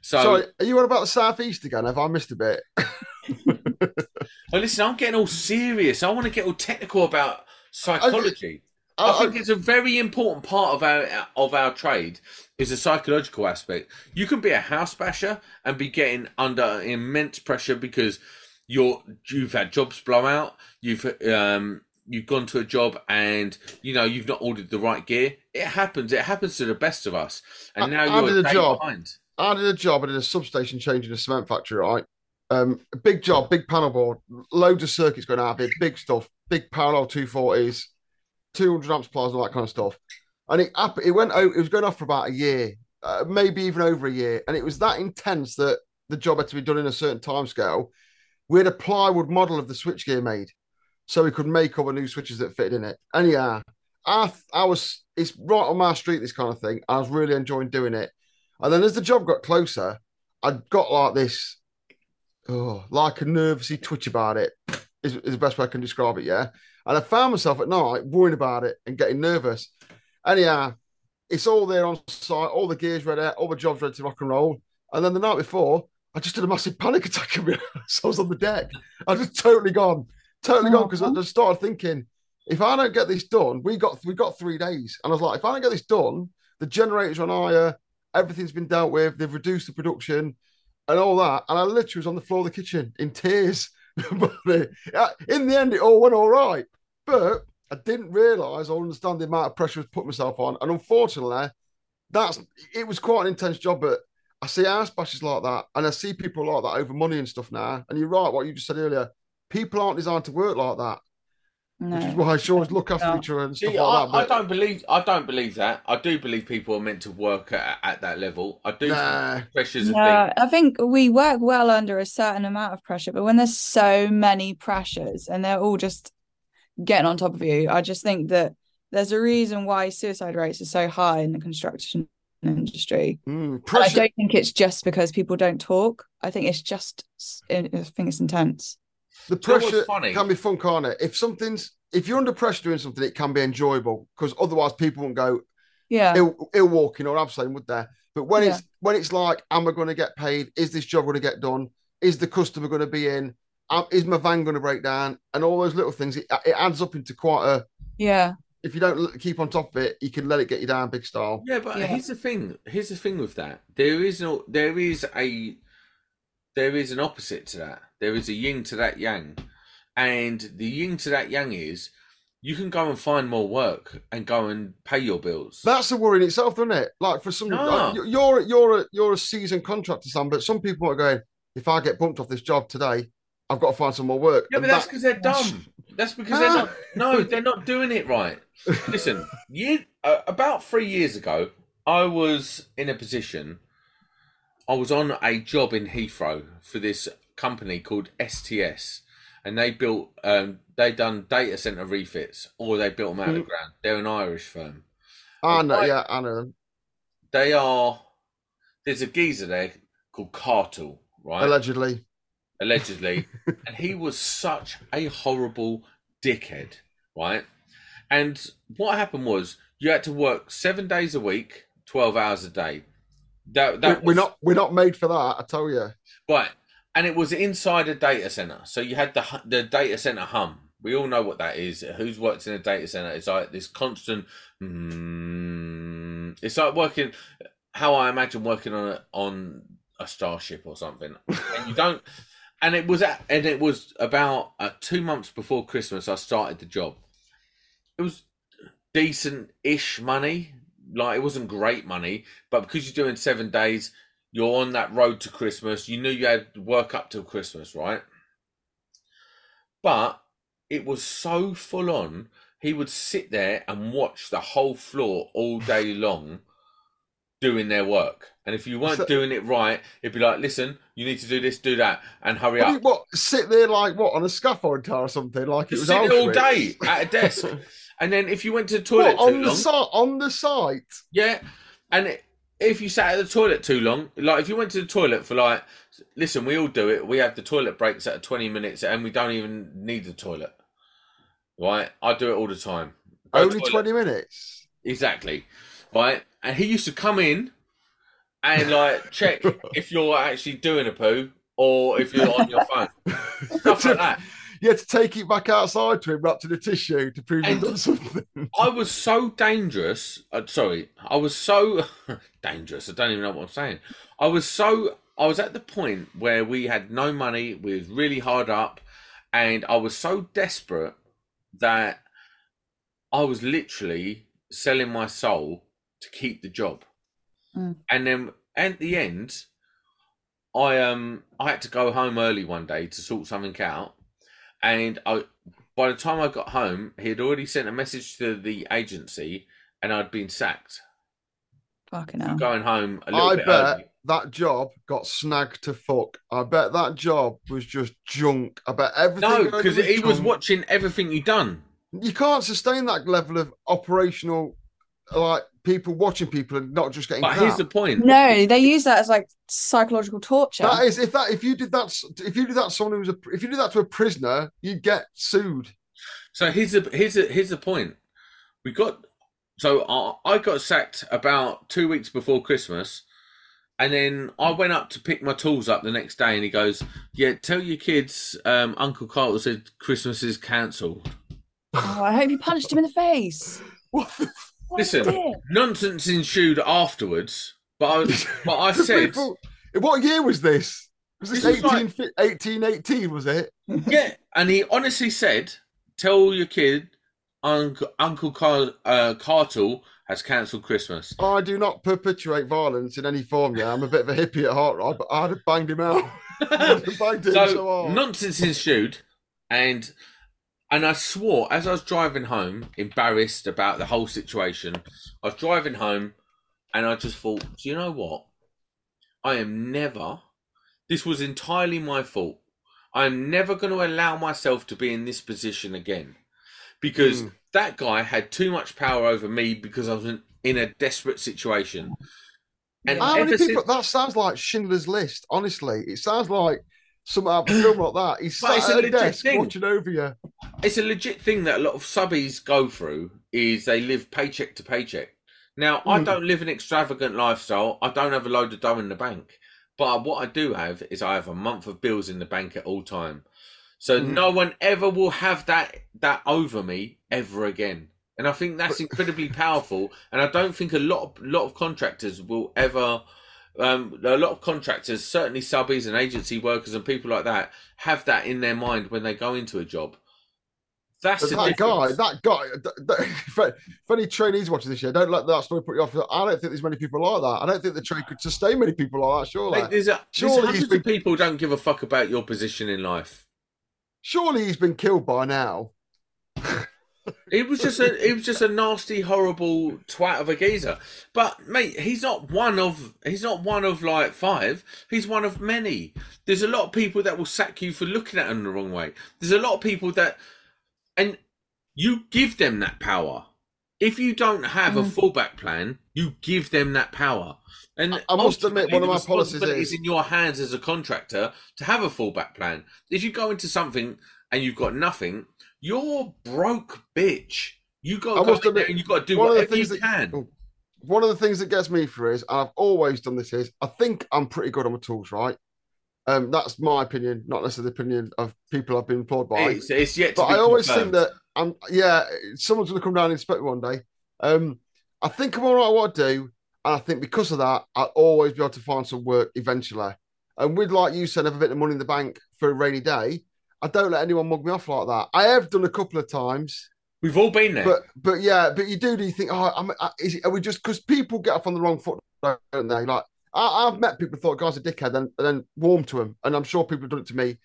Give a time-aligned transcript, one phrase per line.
[0.00, 1.84] So, Sorry, are you on about the southeast again?
[1.84, 2.62] Have I missed a bit?
[2.78, 6.02] oh, listen, I'm getting all serious.
[6.02, 8.62] I want to get all technical about psychology.
[8.98, 12.20] I I, think it's a very important part of our of our trade
[12.58, 13.90] is the psychological aspect.
[14.14, 18.18] You can be a house basher and be getting under immense pressure because
[18.66, 20.56] you're you've had jobs blow out.
[20.80, 25.04] You've um you've gone to a job and you know you've not ordered the right
[25.06, 25.34] gear.
[25.54, 26.12] It happens.
[26.12, 27.42] It happens to the best of us.
[27.76, 28.80] And now I you're did a job.
[28.80, 29.08] behind.
[29.38, 30.04] I did a job.
[30.04, 32.04] I did a substation change in a cement factory, right?
[32.50, 34.18] Um, big job, big panel board,
[34.52, 37.84] loads of circuits going out of it, big stuff, big parallel 240s,
[38.52, 39.98] 200 amps pliers, all that kind of stuff.
[40.48, 40.70] And it
[41.02, 44.06] it went out, it was going off for about a year, uh, maybe even over
[44.06, 44.42] a year.
[44.46, 45.78] And it was that intense that
[46.10, 47.90] the job had to be done in a certain time scale.
[48.48, 50.50] We had a plywood model of the switchgear made
[51.06, 52.96] so we could make the new switches that fitted in it.
[53.12, 53.62] And yeah,
[54.06, 56.80] I, I was, it's right on my street, this kind of thing.
[56.88, 58.10] I was really enjoying doing it.
[58.60, 59.98] And then as the job got closer,
[60.42, 61.58] I got like this,
[62.48, 64.52] oh, like a nervousy twitch about it,
[65.02, 66.48] is, is the best way I can describe it, yeah?
[66.86, 69.68] And I found myself at night worrying about it and getting nervous.
[70.26, 70.74] Anyhow,
[71.30, 74.20] it's all there on site, all the gears ready, all the jobs ready to rock
[74.20, 74.60] and roll.
[74.92, 78.28] And then the night before, I just had a massive panic attack I was on
[78.28, 78.70] the deck.
[79.06, 80.06] I just totally gone,
[80.42, 82.06] totally gone because I just started thinking,
[82.46, 85.20] if I don't get this done, we got we got three days, and I was
[85.20, 86.28] like, if I don't get this done,
[86.60, 87.76] the generators on higher,
[88.14, 90.36] everything's been dealt with, they've reduced the production,
[90.88, 93.70] and all that, and I literally was on the floor of the kitchen in tears.
[94.12, 96.64] but uh, in the end, it all went all right,
[97.06, 100.56] but I didn't realise or understand the amount of pressure I was putting myself on,
[100.60, 101.48] and unfortunately,
[102.10, 102.40] that's
[102.74, 104.00] it was quite an intense job, but.
[104.44, 107.28] I see house bashes like that, and I see people like that over money and
[107.28, 107.84] stuff now.
[107.88, 109.08] And you're right, what you just said earlier.
[109.52, 110.98] People aren't designed to work like that,
[111.78, 112.24] which is No.
[112.24, 113.18] why sure look after No.
[113.18, 114.32] each other and stuff See, like I, that.
[114.32, 115.82] I don't believe I don't believe that.
[115.86, 118.60] I do believe people are meant to work at, at that level.
[118.64, 119.42] I do Nah.
[119.52, 119.92] pressures a.
[119.92, 123.56] Yeah, I think we work well under a certain amount of pressure, but when there's
[123.56, 126.12] so many pressures and they're all just
[126.82, 128.54] getting on top of you, I just think that
[128.90, 132.08] there's a reason why suicide rates are so high in the construction
[132.42, 133.20] industry.
[133.28, 136.06] Mm, I don't think it's just because people don't talk.
[136.22, 137.04] I think it's just,
[137.50, 138.78] I think it's intense.
[139.28, 140.12] The Do you know pressure funny?
[140.12, 140.98] can be fun, can't it?
[141.00, 145.02] If something's if you're under pressure doing something, it can be enjoyable because otherwise people
[145.02, 145.40] won't go
[145.90, 146.14] Yeah.
[146.16, 147.84] ill, ill walking or abseiling, would they?
[148.14, 148.54] But when Yeah.
[148.56, 150.50] it's when it's like, am I going to get paid?
[150.56, 151.68] Is this job going to get done?
[152.00, 153.34] Is the customer going to be in?
[153.70, 155.18] Um, is my van going to break down?
[155.34, 157.66] And all those little things, it, it adds up into quite a.
[157.98, 158.32] Yeah.
[158.62, 160.88] If you don't keep on top of it, you can let it get you down
[160.90, 161.42] big style.
[161.46, 161.86] Yeah, but Yeah.
[161.86, 162.56] here's the thing.
[162.66, 163.60] Here's the thing with that.
[163.76, 164.44] There is no.
[164.48, 165.56] There is a.
[166.54, 167.80] There is an opposite to that.
[168.00, 169.36] There is a yin to that yang,
[169.96, 171.90] and the yin to that yang is,
[172.42, 175.60] you can go and find more work and go and pay your bills.
[175.64, 176.90] That's a worry in itself, isn't it?
[177.00, 180.60] Like for some, like, you- you're you're a you're a seasoned contractor, Sam, but some
[180.60, 181.20] people are going.
[181.54, 183.10] If I get bumped off this job today,
[183.50, 184.46] I've got to find some more work.
[184.50, 185.66] yeah, but And that's that- because they're dumb.
[185.96, 186.70] That's because they're not.
[186.96, 188.38] No, they're not doing it right.
[188.88, 191.50] Listen, you uh, about three years ago,
[191.86, 193.58] I was in a position.
[194.72, 197.06] I was on a job in Heathrow for this
[197.36, 199.02] company called STS,
[199.44, 200.12] and they built.
[200.24, 203.48] Um, they done data center refits, or they built them out of the Mhm.
[203.48, 203.72] ground.
[203.82, 204.84] They're an Irish firm.
[205.42, 205.88] I know, Right.
[205.88, 206.34] yeah, I know.
[206.36, 206.54] them.
[207.32, 208.02] They are.
[208.86, 209.74] There's a geezer there
[210.10, 211.44] called Cartel, right?
[211.44, 212.06] Allegedly,
[212.58, 213.28] allegedly,
[213.66, 215.84] and he was such a horrible
[216.22, 216.78] dickhead,
[217.14, 217.44] right?
[218.10, 218.40] And
[218.78, 222.84] what happened was you had to work seven days a week, twelve hours a day.
[223.52, 225.14] That that we're was, not we're not made for that.
[225.14, 225.88] I tell you.
[226.28, 226.50] right,
[226.94, 230.58] and it was inside a data center, so you had the the data center hum.
[230.82, 231.82] We all know what that is.
[231.96, 233.10] Who's worked in a data center?
[233.10, 234.26] It's like this constant.
[234.60, 237.12] Mm, it's like working
[237.72, 239.62] how I imagine working on a on
[239.98, 242.02] a starship or something, and you don't.
[242.60, 246.08] And it was at, and it was about uh, two months before Christmas.
[246.08, 246.94] I started the job.
[247.98, 248.22] It was
[248.94, 250.54] decent-ish money.
[250.94, 253.92] Like it wasn't great money, but because you're doing seven days,
[254.30, 255.88] you're on that road to Christmas.
[255.88, 258.02] You knew you had work up till Christmas, right?
[259.82, 260.20] But
[260.70, 262.28] it was so full on.
[262.58, 266.40] He would sit there and watch the whole floor all day long
[267.40, 268.28] doing their work.
[268.46, 271.40] And if you weren't doing it right, it'd be like, listen, you need to do
[271.40, 272.82] this, do that, and hurry What, do you- up.
[272.84, 275.46] what sit there like what on a scaffold or something?
[275.46, 277.44] Like it was all day at a desk.
[278.02, 280.18] and then if you went to the toilet What, too on the long, site on
[280.18, 280.92] the site.
[281.12, 281.40] Yeah,
[281.92, 282.24] and it,
[282.58, 285.24] if you sat at the toilet too long, like if you went to the toilet
[285.24, 285.62] for like,
[286.16, 287.06] listen, we all do it.
[287.06, 290.52] We have the toilet breaks at twenty minutes, and we don't even need the toilet.
[291.60, 292.94] Right, I do it all the time.
[293.32, 294.66] Go Only twenty minutes.
[294.84, 295.46] exactly.
[295.94, 297.52] Right, and he used to come in
[298.42, 299.42] and like check
[299.74, 302.88] if you're actually doing a poo or if you're on your phone,
[303.60, 304.20] stuff like that.
[304.62, 307.44] You had to take it back outside to him wrapped in a tissue to prove
[307.44, 308.24] And- you'd done something.
[308.58, 310.22] I was so dangerous.
[310.32, 311.84] Uh, sorry, I was so
[312.42, 312.88] dangerous.
[312.88, 313.80] I don't even know what I'm saying.
[314.20, 314.98] I was so.
[315.18, 317.54] I was at the point where we had no money.
[317.54, 318.80] We was really hard up,
[319.32, 320.94] and I was so desperate
[321.58, 322.00] that
[323.12, 325.64] I was literally selling my soul
[326.02, 326.84] to keep the job.
[327.56, 327.76] Mm.
[327.90, 329.44] And then at the end,
[330.54, 333.94] I um I had to go home early one day to sort something out,
[334.62, 335.24] and I
[335.76, 339.46] by the time I got home, he had already sent a message to the agency,
[339.82, 340.80] and I'd been sacked.
[341.90, 342.36] Fucking hell.
[342.36, 343.84] Going home a little I bit bet early.
[344.06, 346.18] that job got snagged to fuck.
[346.30, 348.60] I bet that job was just junk.
[348.66, 349.30] I bet everything.
[349.30, 351.62] No, because he was watching everything you done.
[351.92, 354.56] You can't sustain that level of operational,
[355.14, 357.22] like people watching people and not just getting.
[357.22, 358.04] But here's the point.
[358.04, 360.64] No, they use that as like psychological torture.
[360.64, 362.98] That is if that if you did that if you did that to someone who
[363.00, 365.68] was a if you did that to a prisoner, you'd get sued.
[366.32, 367.96] So here's the here's the here's the point.
[368.64, 369.04] We got
[369.58, 373.02] so I, I got sacked about two weeks before Christmas,
[373.78, 376.50] and then I went up to pick my tools up the next day, and he
[376.50, 381.10] goes, "Yeah, tell your kids, um, Uncle Carl said Christmas is cancelled."
[381.74, 383.60] Oh, I hope you punched him in the face.
[383.92, 385.34] What the What a Listen, dick.
[385.50, 389.36] Nonsense ensued afterwards, but I but I said, people-
[389.74, 390.88] what year was this?
[391.20, 393.50] Was this, This was 18, 1818, was it?
[393.86, 395.52] yeah, and he honestly said,
[395.96, 396.88] "Tell your kid,
[397.42, 403.22] Uncle Uncle Car- uh, Cartel has cancelled Christmas." I do not perpetuate violence in any
[403.22, 403.56] form.
[403.56, 404.96] Yeah, I'm a bit of a hippie at heart, right?
[404.98, 406.04] But I'd have banged him out.
[406.50, 407.94] I'd have banged him so, so hard.
[407.94, 408.98] nonsense ensued,
[409.48, 409.90] and
[410.72, 414.74] and I swore as I was driving home, embarrassed about the whole situation.
[415.22, 416.14] I was driving home,
[416.74, 418.24] and I just thought, do you know what?
[419.22, 420.20] I am never.
[420.88, 422.38] This was entirely my fault.
[422.94, 426.16] I am never going to allow myself to be in this position again,
[426.80, 427.32] because Mm.
[427.52, 431.20] that guy had too much power over me because I was in, in a desperate
[431.20, 431.94] situation.
[432.86, 433.64] And How many ever since- people?
[433.64, 435.26] That sounds like Schindler's List.
[435.30, 436.64] Honestly, it sounds like
[437.04, 438.22] some out of a film like that.
[438.22, 439.38] He's But it's sat at a legit desk thing.
[439.38, 440.14] watching over you.
[440.62, 444.54] it's a legit thing that a lot of subbies go through is they live paycheck
[444.56, 445.08] to paycheck.
[445.56, 446.04] Now, I Mm.
[446.04, 447.78] don't live an extravagant lifestyle.
[447.82, 449.38] I don't have a load of dough in the bank.
[449.76, 452.56] But what I do have is I have a month of bills in the bank
[452.56, 453.24] at all time.
[453.78, 454.08] So Mm.
[454.14, 457.88] no one ever will have that that over me ever again.
[458.18, 459.92] And I think that's incredibly powerful.
[460.12, 463.02] And I don't think a lot of lot of contractors will ever
[463.58, 468.04] um, a lot of contractors, certainly subbies and agency workers and people like that, have
[468.06, 469.96] that in their mind when they go into a job.
[471.02, 472.42] That's But the guy, that guy,
[473.26, 475.96] if, any trainees watching this year, don't let that story put you off.
[476.10, 477.42] I don't think there's many people like that.
[477.42, 479.60] I don't think the train could sustain many people like that, surely.
[479.62, 482.68] Like, there's, a, Surely hundreds been- of people don't give a fuck about your position
[482.68, 483.26] in life.
[484.00, 485.72] Surely he's been killed by now.
[487.30, 490.78] It was just a it was just a nasty, horrible twat of a geezer.
[491.12, 494.64] But mate, he's not one of he's not one of like five.
[494.88, 495.94] He's one of many.
[496.26, 498.72] There's a lot of people that will sack you for looking at them the wrong
[498.72, 498.92] way.
[499.18, 500.16] There's a lot of people that
[500.96, 501.18] and
[501.74, 503.26] you give them that power.
[503.80, 504.90] If you don't have a Mm.
[504.90, 507.38] fallback plan, you give them that power.
[507.76, 510.58] And I- I must admit, one of my policies is- in your hands as a
[510.58, 512.64] contractor to have a fallback plan.
[512.90, 513.98] If you go into something
[514.30, 515.26] and you've got nothing,
[515.62, 517.52] you're broke, bitch.
[517.80, 519.64] You got to go admit, and you got to do one of the whatever you
[519.66, 520.10] that- can.
[520.14, 520.28] oh,
[520.80, 523.50] One of the things that gets me through is, and I've always done this, is
[523.62, 525.36] I think I'm pretty good on my tools, right?
[526.06, 529.50] Um, that's my opinion, not necessarily the opinion of people I've been employed by.
[529.52, 530.94] It's, it's yet to but I always confirmed.
[530.94, 532.04] think that I'm yeah,
[532.34, 533.82] someone's gonna come down and inspect me one day.
[534.20, 534.58] Um,
[535.00, 536.30] I think I'm all right at what I do,
[536.64, 539.92] and I think because of that, I'll always be able to find some work eventually.
[540.38, 542.54] And with like you said, have a bit of money in the bank for a
[542.54, 543.22] rainy day.
[543.62, 545.08] I don't let anyone mug me off like that.
[545.14, 546.68] I have done a couple of times,
[547.00, 547.64] We've all been there.
[547.64, 548.96] but but yeah, but you do.
[548.96, 549.30] Do you think?
[549.32, 551.78] Oh, I'm, I, is it, are we just because people get off on the wrong
[551.78, 552.84] foot, don't they?
[552.84, 553.04] Like
[553.34, 556.16] I, I've met people who thought guys a dickhead, and, and then warm to him,
[556.24, 557.38] and I'm sure people have done it to me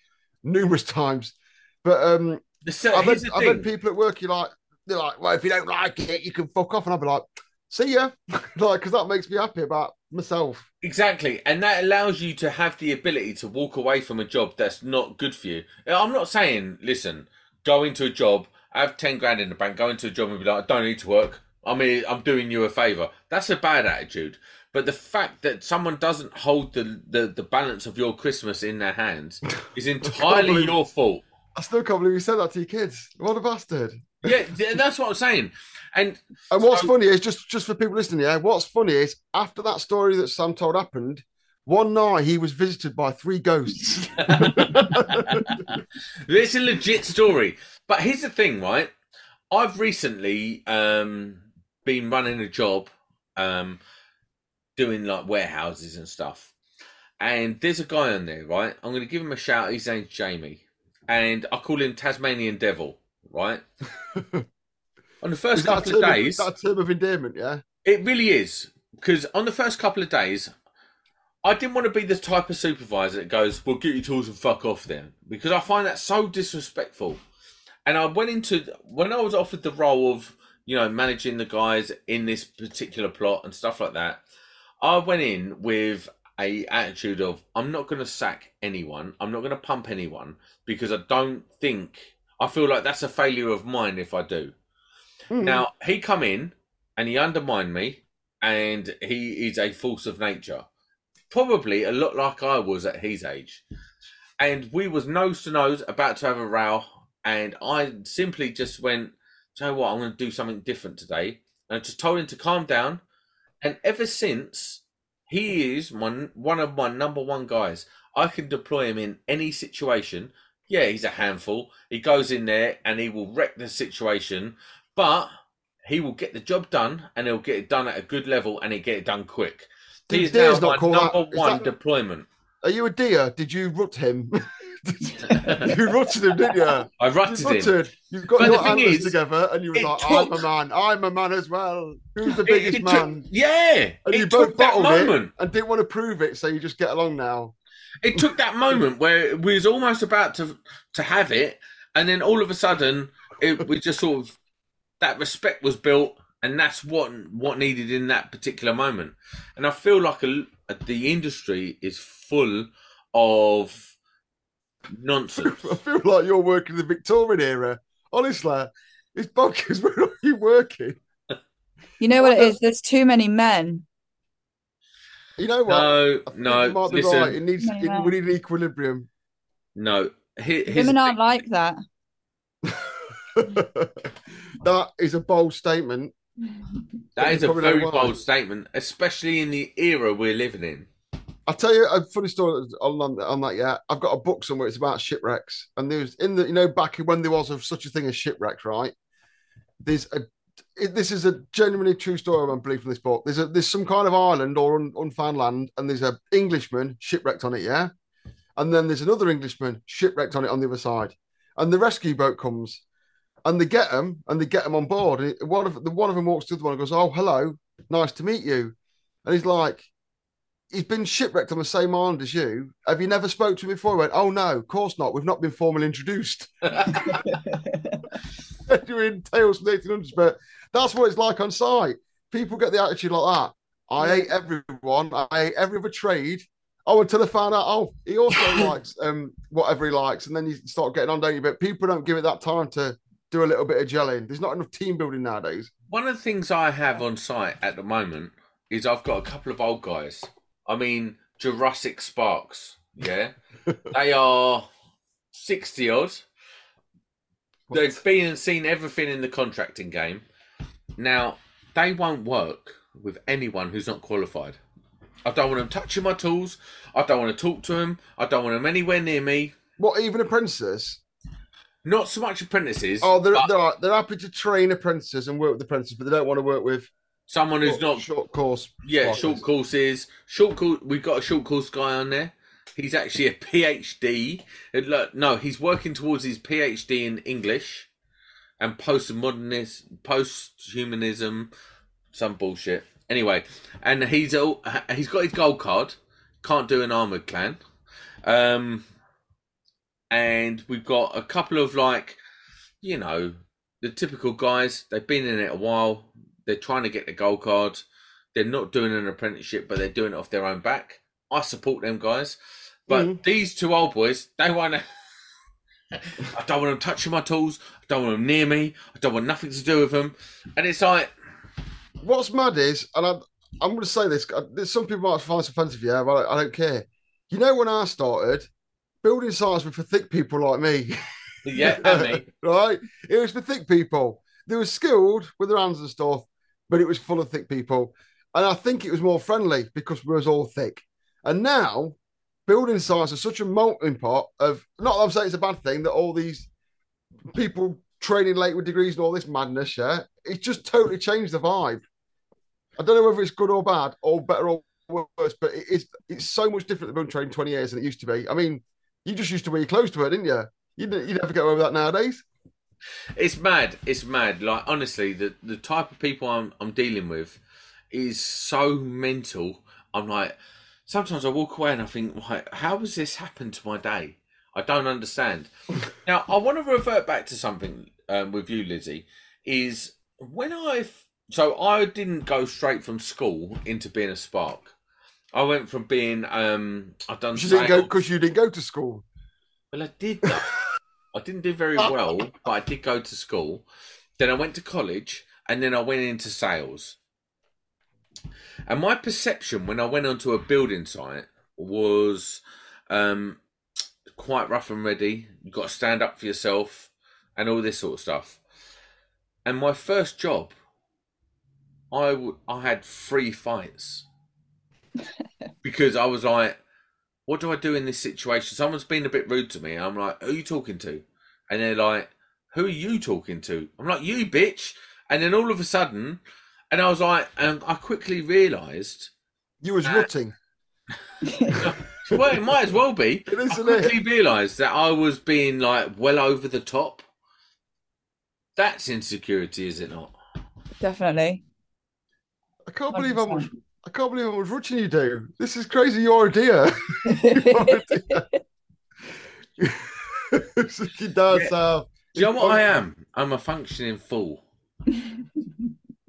[0.44, 1.34] numerous times.
[1.84, 4.20] But um, The se- I've had, I've had people at work.
[4.22, 4.50] You like
[4.86, 7.06] they're like, well, if you don't like it, you can fuck off, and I'll be
[7.06, 7.22] like,
[7.68, 8.10] see ya,
[8.56, 10.70] like because that makes me happy about myself.
[10.82, 14.54] Exactly, and that allows you to have the ability to walk away from a job
[14.56, 15.64] that's not good for you.
[15.86, 17.28] I'm not saying, listen,
[17.64, 20.38] go into a job, have ten grand in the bank, go into a job and
[20.38, 21.40] be like, I don't need to work.
[21.66, 23.10] I mean, I'm doing you a favor.
[23.28, 24.38] That's a bad attitude.
[24.72, 28.78] But the fact that someone doesn't hold the, the, the balance of your Christmas in
[28.78, 29.40] their hands
[29.76, 31.22] is entirely believe- your fault.
[31.56, 33.08] I still can't believe you said that to your kids.
[33.16, 33.90] What a bastard!
[34.24, 34.44] Yeah,
[34.74, 35.52] that's what I'm saying.
[35.94, 36.18] And
[36.50, 38.36] And what's So- funny is just just for people listening, yeah.
[38.36, 41.22] What's funny is after that story that Sam told happened,
[41.64, 44.08] one night he was visited by three ghosts.
[46.28, 47.56] it's a legit story.
[47.86, 48.90] But here's the thing, right?
[49.50, 51.40] I've recently um,
[51.84, 52.88] been running a job
[53.36, 53.78] um,
[54.76, 56.52] doing like warehouses and stuff.
[57.20, 58.74] And there's a guy on there, right?
[58.82, 59.72] I'm going to give him a shout.
[59.72, 60.60] His name's Jamie.
[61.08, 62.98] And I call him Tasmanian Devil,
[63.30, 63.60] right?
[64.34, 66.26] on the first couple of of- days.
[66.28, 67.60] is that a term of endearment, yeah.
[67.84, 68.70] It really is.
[68.94, 70.50] Because on the first couple of days,
[71.44, 74.28] I didn't want to be the type of supervisor that goes, well, get your tools
[74.28, 75.12] and fuck off then.
[75.28, 77.16] Because I find that so disrespectful.
[77.86, 81.46] And I went into, when I was offered the role of, you know, managing the
[81.46, 84.20] guys in this particular plot and stuff like that,
[84.82, 86.08] I went in with
[86.38, 89.14] a attitude of, I'm not going to sack anyone.
[89.20, 91.98] I'm not going to pump anyone because I don't think,
[92.40, 94.52] I feel like that's a failure of mine if I do.
[95.28, 95.44] Mm.
[95.44, 96.52] Now he come in
[96.96, 98.04] and he undermined me,
[98.40, 100.66] and he is a force of nature,
[101.30, 103.64] probably a lot like I was at his age.
[104.38, 106.84] And we was nose to nose about to have a row,
[107.24, 109.10] and I simply just went,
[109.56, 109.92] "Do you know what?
[109.92, 113.00] I'm going to do something different today." And I just told him to calm down.
[113.60, 114.82] And ever since,
[115.28, 117.86] he is my one of my number one guys.
[118.14, 120.32] I can deploy him in any situation.
[120.68, 121.70] Yeah, he's a handful.
[121.90, 124.56] He goes in there and he will wreck the situation,
[124.94, 125.28] but
[125.86, 128.60] he will get the job done and he'll get it done at a good level
[128.60, 129.66] and he'll get it done quick.
[130.10, 132.26] He is Deer's now not my number one that- deployment.
[132.64, 133.30] Are you a deer?
[133.36, 134.32] Did you rut him?
[135.76, 136.64] you rutted him, didn't you?
[136.64, 137.86] I You rutted him.
[138.10, 140.72] You've got But your antlers together, and you were it like, "I'm a man.
[140.74, 141.94] I'm a man as well.
[142.16, 145.26] Who's the biggest it took- man?" yeah, And you it both took bottled moment.
[145.38, 147.54] it and didn't want to prove it, so you just get along now.
[148.02, 150.58] It took that moment where we was almost about to
[150.94, 151.58] to have it,
[151.94, 153.10] and then all of a sudden,
[153.40, 154.38] it we just sort of
[155.00, 159.14] that respect was built, and that's what what needed in that particular moment.
[159.56, 160.46] And I feel like a,
[160.86, 162.66] the industry is full
[163.14, 163.96] of
[165.00, 165.64] nonsense.
[165.70, 167.80] I feel like you're working the Victorian era.
[168.12, 168.66] Honestly,
[169.14, 169.82] it's bonkers.
[169.82, 170.96] Where are you working?
[172.00, 172.58] You know what it is?
[172.60, 173.84] There's too many men.
[175.38, 175.68] You know what?
[175.68, 177.34] No, I think no, you might be listen, right.
[177.34, 177.64] It needs.
[177.66, 179.08] No, it- we need an equilibrium.
[179.74, 180.10] no.
[180.40, 181.76] Here, here's Women the aren't like that.
[183.34, 186.14] that is a bold statement.
[187.16, 190.86] That is a very bold statement, especially in the era we're living in.
[191.48, 193.56] I'll tell you a funny story on, on, on that.
[193.56, 194.68] Yeah, I've got a book somewhere.
[194.68, 197.86] It's about shipwrecks, and there's in the you know back when there was of such
[197.86, 198.92] a thing as shipwrecks, right?
[199.80, 200.20] There's a
[200.80, 202.50] it, this is a genuinely true story.
[202.50, 203.22] I believe from this book.
[203.24, 206.96] There's a there's some kind of island or un, unfound land, and there's a Englishman
[207.00, 207.62] shipwrecked on it.
[207.62, 207.88] Yeah,
[208.56, 211.14] and then there's another Englishman shipwrecked on it on the other side,
[211.56, 212.82] and the rescue boat comes,
[213.44, 215.20] and they get them and they get them on board.
[215.20, 217.10] And one of the one of them walks to the other one and goes, "Oh,
[217.10, 217.54] hello,
[217.90, 218.74] nice to meet you,"
[219.24, 219.82] and he's like
[220.70, 222.70] he's been shipwrecked on the same island as you.
[222.86, 223.94] Have you never spoke to him before?
[223.94, 225.14] He went, oh no, of course not.
[225.14, 226.48] We've not been formally introduced.
[228.86, 230.38] You're in Tales from the 1800s, but
[230.72, 231.96] that's what it's like on site.
[232.30, 233.52] People get the attitude like that.
[233.90, 235.10] I hate everyone.
[235.12, 236.42] I hate every other trade.
[236.86, 240.46] Oh, until I found out, oh, he also likes um whatever he likes, and then
[240.46, 241.40] you start getting on, don't you?
[241.40, 242.96] But people don't give it that time to
[243.30, 244.26] do a little bit of gelling.
[244.26, 245.70] There's not enough team building nowadays.
[245.88, 248.32] One of the things I have on site at the moment
[248.70, 250.22] is I've got a couple of old guys.
[250.68, 252.76] I mean, Jurassic Sparks.
[252.94, 253.32] Yeah,
[253.94, 254.68] they are
[255.32, 256.12] sixty odd.
[257.70, 260.22] They've been and seen everything in the contracting game.
[260.96, 261.36] Now,
[261.74, 264.56] they won't work with anyone who's not qualified.
[265.26, 266.58] I don't want them touching my tools.
[266.94, 267.98] I don't want to talk to them.
[268.16, 269.52] I don't want them anywhere near me.
[269.76, 271.00] What even apprentices?
[271.84, 273.00] Not so much apprentices.
[273.02, 276.10] Oh, they're but they're, they're happy to train apprentices and work with apprentices, but they
[276.10, 276.88] don't want to work with
[277.28, 278.70] someone who's not short course.
[278.84, 280.08] Yeah, short courses.
[280.26, 280.80] Short course.
[280.82, 282.32] We've got a short course guy on there.
[282.74, 284.42] He's actually a PhD.
[285.14, 287.88] No, he's working towards his PhD in English
[288.58, 291.50] and postmodernist, post-humanism,
[292.12, 292.84] some bullshit.
[293.10, 293.44] Anyway,
[293.82, 294.62] and he's all,
[294.94, 295.94] he's got his gold card.
[296.42, 297.58] Can't do an armored gland.
[298.24, 298.84] Um,
[300.10, 302.16] and we've got a couple of like,
[302.80, 303.34] you know,
[303.82, 304.86] the typical guys.
[304.90, 306.07] They've been in it a while.
[306.48, 307.78] They're trying to get the gold card.
[308.34, 311.00] They're not doing an apprenticeship, but they're doing it off their own back.
[311.30, 312.38] I support them guys.
[312.88, 313.22] But Mhm.
[313.22, 314.82] these two old boys, they want to.
[315.92, 317.60] I don't want them touching my tools.
[317.82, 318.74] I don't want them near me.
[318.96, 320.16] I don't want nothing to do with them.
[320.56, 321.10] And it's like,
[322.02, 323.20] What's mad is, and I'm,
[323.60, 324.24] I'm going to say this.
[324.32, 326.84] uh, There's some people might find this offensive, yeah, but I, I don't care.
[327.28, 328.42] You know, when I started,
[329.02, 330.94] building sites were for thick people like me,
[331.44, 332.26] yeah, and me.
[332.42, 332.78] right?
[333.10, 334.22] It was for thick people.
[334.46, 336.22] They were skilled with their hands and stuff,
[336.70, 337.94] but it was full of thick people.
[338.34, 340.82] And I think it was more friendly because we was all thick.
[341.24, 341.94] And now,
[342.46, 345.62] building sites are such a melting pot of not that I'm saying it's a bad
[345.62, 346.48] thing that all these
[347.34, 351.40] people training late with degrees and all this madness, yeah, it's just totally changed the
[351.40, 351.82] vibe.
[352.78, 356.28] I don't know whether it's good or bad or better or worse, but it's it's
[356.28, 358.28] so much different than trained 20 years than it used to be.
[358.28, 358.62] I mean,
[359.04, 360.42] you just used to wear your clothes to it, didn't you?
[360.76, 362.22] You you never get away with that nowadays.
[363.16, 363.78] It's mad.
[363.86, 364.42] It's mad.
[364.42, 367.38] Like honestly, the the type of people I'm I'm dealing with
[367.90, 369.62] is so mental.
[369.94, 370.36] I'm like,
[370.84, 374.16] sometimes I walk away and I think, like, how has this happened to my day?
[374.54, 375.48] I don't understand.
[376.06, 379.06] now I want to revert back to something um, with you, Lizzie.
[379.44, 380.84] Is when I
[381.30, 384.74] so I didn't go straight from school into being a spark.
[385.32, 388.60] I went from being um I've done You didn't go because you didn't go to
[388.60, 389.04] school.
[389.72, 390.22] Well, I did.
[391.14, 393.64] I didn't do very well, but I did go to school.
[394.18, 396.96] Then I went to college, and then I went into sales.
[398.66, 402.40] And my perception when I went onto a building site was
[402.90, 403.38] um,
[404.16, 405.28] quite rough and ready.
[405.42, 406.90] You've got to stand up for yourself,
[407.36, 408.40] and all this sort of stuff.
[409.46, 410.52] And my first job,
[411.92, 414.06] I w- I had three fights
[415.62, 416.58] because I was like,
[417.28, 418.56] what do I do in this situation?
[418.56, 419.76] Someone's been a bit rude to me.
[419.76, 421.02] I'm like, who are you talking to?
[421.50, 422.08] And they're like,
[422.54, 423.68] who are you talking to?
[423.78, 424.72] I'm like, you bitch.
[425.10, 426.20] And then all of a sudden,
[426.70, 429.10] and I was like, and I quickly realised,
[429.60, 430.32] You was Uh, rutting.
[432.10, 433.24] well, it might as well be.
[433.30, 437.02] It I quickly realised that I was being like well over the top.
[438.56, 440.14] That's insecurity, is it not?
[440.80, 441.44] Definitely.
[442.66, 443.50] I can't believe how much 100%.
[443.86, 445.28] I can't believe how much rutting you do.
[445.38, 446.02] This is crazy.
[446.02, 446.70] Your idea.
[447.22, 448.28] Your idea.
[450.98, 451.52] He does have.
[451.52, 453.06] Uh, do you know what I am?
[453.14, 454.42] I'm a functioning fool.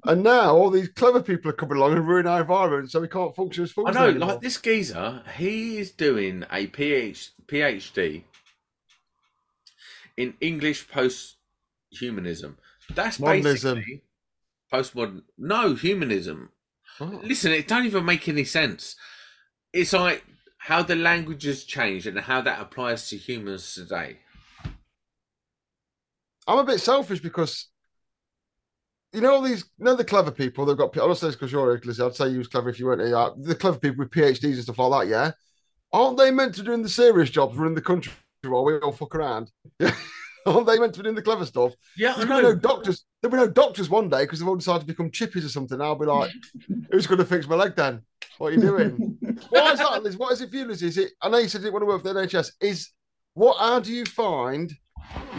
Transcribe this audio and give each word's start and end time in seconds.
And 0.04 0.22
now 0.22 0.56
all 0.56 0.70
these 0.70 0.88
clever 0.88 1.22
people 1.22 1.50
are 1.50 1.54
coming 1.54 1.76
along 1.76 1.92
and 1.92 2.08
ruin 2.08 2.26
our 2.26 2.40
environment, 2.40 2.90
so 2.90 3.00
we 3.00 3.08
can't 3.08 3.36
function 3.36 3.64
as 3.64 3.70
fools. 3.70 3.88
I 3.90 3.92
know, 3.92 4.08
anymore. 4.08 4.28
like 4.30 4.40
this 4.40 4.56
geezer, 4.56 5.22
he 5.36 5.76
is 5.76 5.90
doing 5.90 6.44
a 6.50 6.68
PH, 6.68 7.32
PhD 7.46 8.22
in 10.16 10.34
English 10.40 10.88
post 10.88 11.36
humanism. 11.90 12.56
That's 12.94 13.20
Modernism. 13.20 13.76
basically 13.76 14.02
postmodern. 14.72 15.22
No, 15.36 15.74
humanism. 15.74 16.50
Oh. 17.00 17.20
Listen, 17.22 17.52
it 17.52 17.66
don't 17.66 17.86
even 17.86 18.04
make 18.04 18.28
any 18.28 18.44
sense. 18.44 18.96
It's 19.72 19.92
like 19.92 20.24
how 20.58 20.82
the 20.82 20.96
language 20.96 21.44
has 21.44 21.64
changed 21.64 22.06
and 22.06 22.18
how 22.18 22.42
that 22.42 22.60
applies 22.60 23.08
to 23.08 23.16
humans 23.16 23.74
today. 23.74 24.18
I'm 26.46 26.58
a 26.58 26.64
bit 26.64 26.80
selfish 26.80 27.20
because 27.20 27.68
you 29.12 29.20
know 29.20 29.34
all 29.34 29.42
these, 29.42 29.64
you 29.78 29.84
know 29.84 29.94
the 29.94 30.04
clever 30.04 30.30
people. 30.30 30.66
They've 30.66 30.76
got. 30.76 30.96
I'm 30.96 31.08
not 31.08 31.18
saying 31.18 31.32
because 31.32 31.52
you're 31.52 31.80
Lizzie. 31.84 32.02
I'd 32.02 32.14
say 32.14 32.28
you 32.28 32.38
was 32.38 32.48
clever 32.48 32.68
if 32.68 32.78
you 32.78 32.86
weren't 32.86 33.02
here. 33.02 33.16
Uh, 33.16 33.30
The 33.36 33.54
clever 33.54 33.78
people 33.78 34.04
with 34.04 34.10
PhDs 34.10 34.54
and 34.54 34.62
stuff 34.62 34.78
like 34.78 35.08
that. 35.08 35.10
Yeah, 35.10 35.30
aren't 35.92 36.18
they 36.18 36.30
meant 36.30 36.54
to 36.56 36.62
doing 36.62 36.82
the 36.82 36.88
serious 36.88 37.30
jobs 37.30 37.56
running 37.56 37.74
the 37.74 37.80
country 37.80 38.12
while 38.44 38.64
we 38.64 38.76
all 38.78 38.92
fuck 38.92 39.14
around? 39.14 39.50
aren't 40.46 40.66
they 40.66 40.78
meant 40.78 40.94
to 40.94 41.00
be 41.00 41.04
doing 41.04 41.14
the 41.14 41.22
clever 41.22 41.46
stuff? 41.46 41.72
Yeah, 41.96 42.14
There'll 42.16 42.36
be 42.36 42.42
no 42.42 42.54
doctors. 42.54 43.04
There'll 43.20 43.36
be 43.36 43.42
no 43.42 43.50
doctors 43.50 43.90
one 43.90 44.08
day 44.08 44.22
because 44.22 44.38
they've 44.38 44.48
all 44.48 44.56
decided 44.56 44.80
to 44.80 44.86
become 44.86 45.10
chippies 45.10 45.44
or 45.44 45.48
something. 45.48 45.80
I'll 45.80 45.94
be 45.94 46.06
like, 46.06 46.30
who's 46.90 47.06
going 47.06 47.18
to 47.18 47.24
fix 47.24 47.46
my 47.48 47.56
leg 47.56 47.76
then? 47.76 48.02
What 48.38 48.48
are 48.48 48.52
you 48.52 48.60
doing? 48.60 49.18
Why 49.50 49.72
is 49.72 49.78
that, 49.78 50.02
Liz? 50.02 50.16
What 50.16 50.32
is 50.32 50.40
it 50.40 50.50
for 50.50 50.56
you, 50.56 50.64
Liz? 50.66 50.82
Is 50.82 50.98
it? 50.98 51.12
I 51.20 51.28
know 51.28 51.38
you 51.38 51.48
said 51.48 51.58
you 51.60 51.64
didn't 51.64 51.74
want 51.74 51.82
to 51.82 51.86
work 51.86 52.02
for 52.02 52.12
the 52.12 52.20
NHS. 52.20 52.52
Is 52.60 52.90
what? 53.34 53.58
How 53.58 53.80
do 53.80 53.92
you 53.92 54.04
find 54.04 54.72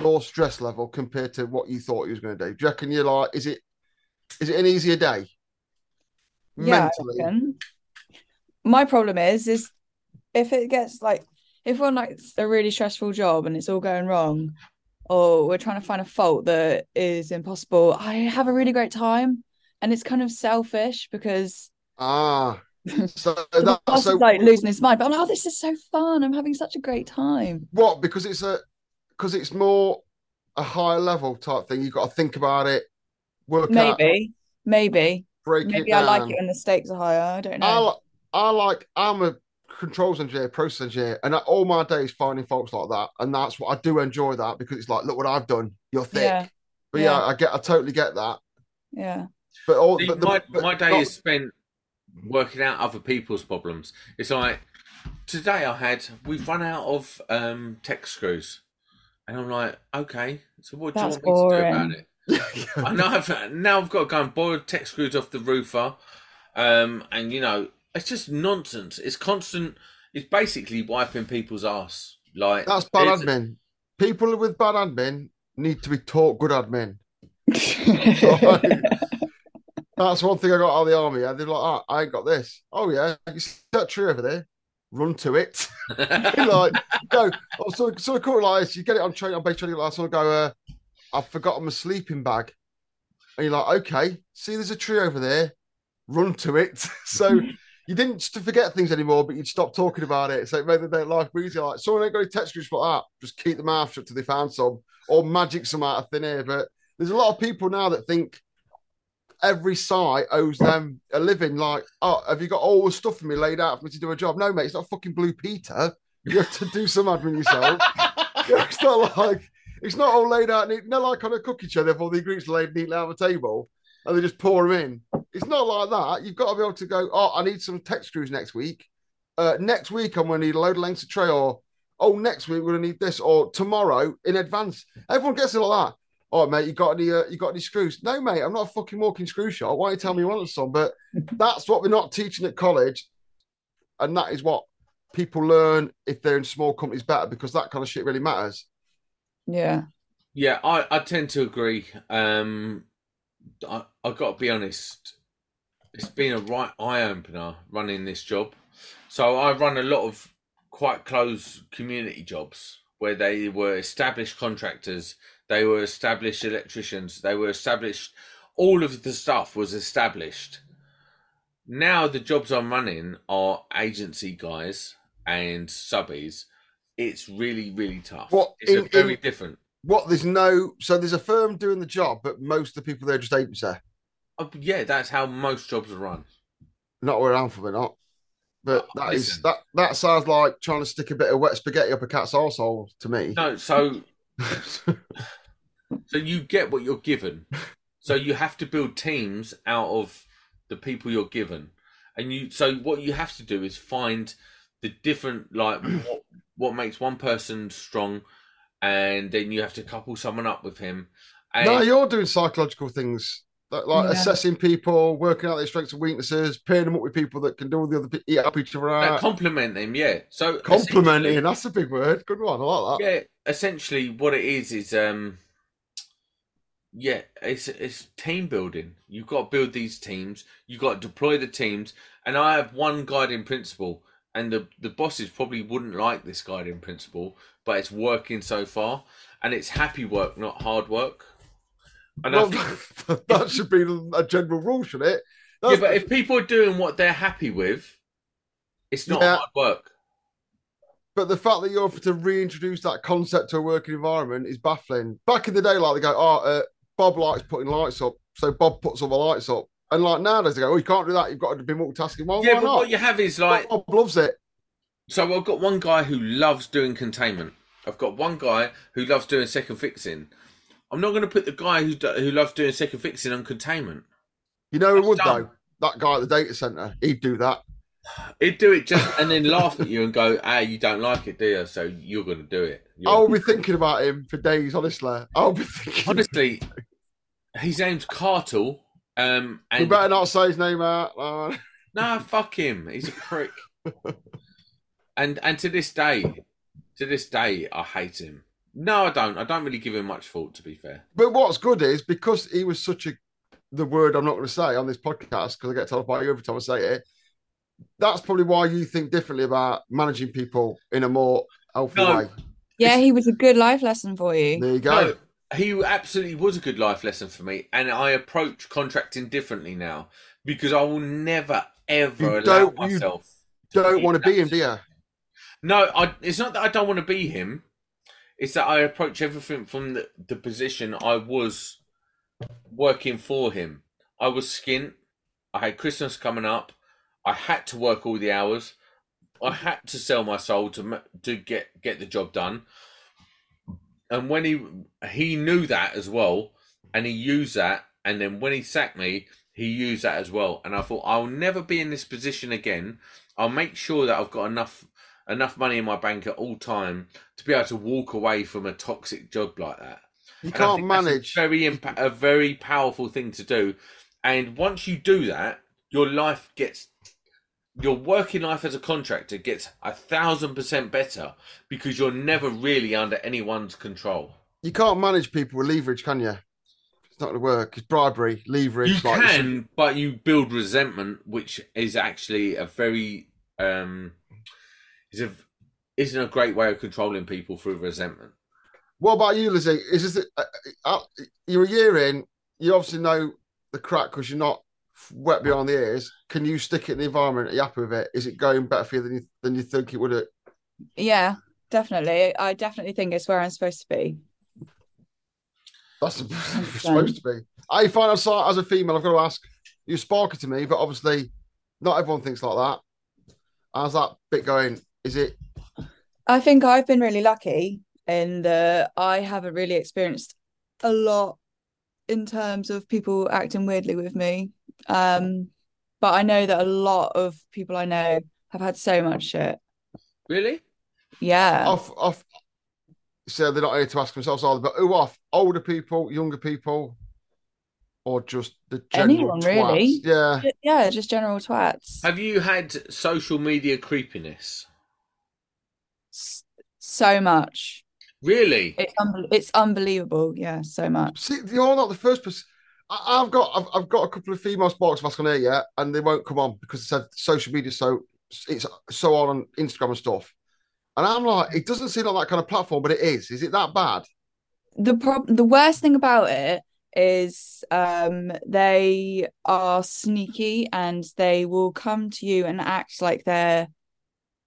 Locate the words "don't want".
323.74-324.22, 326.68-327.00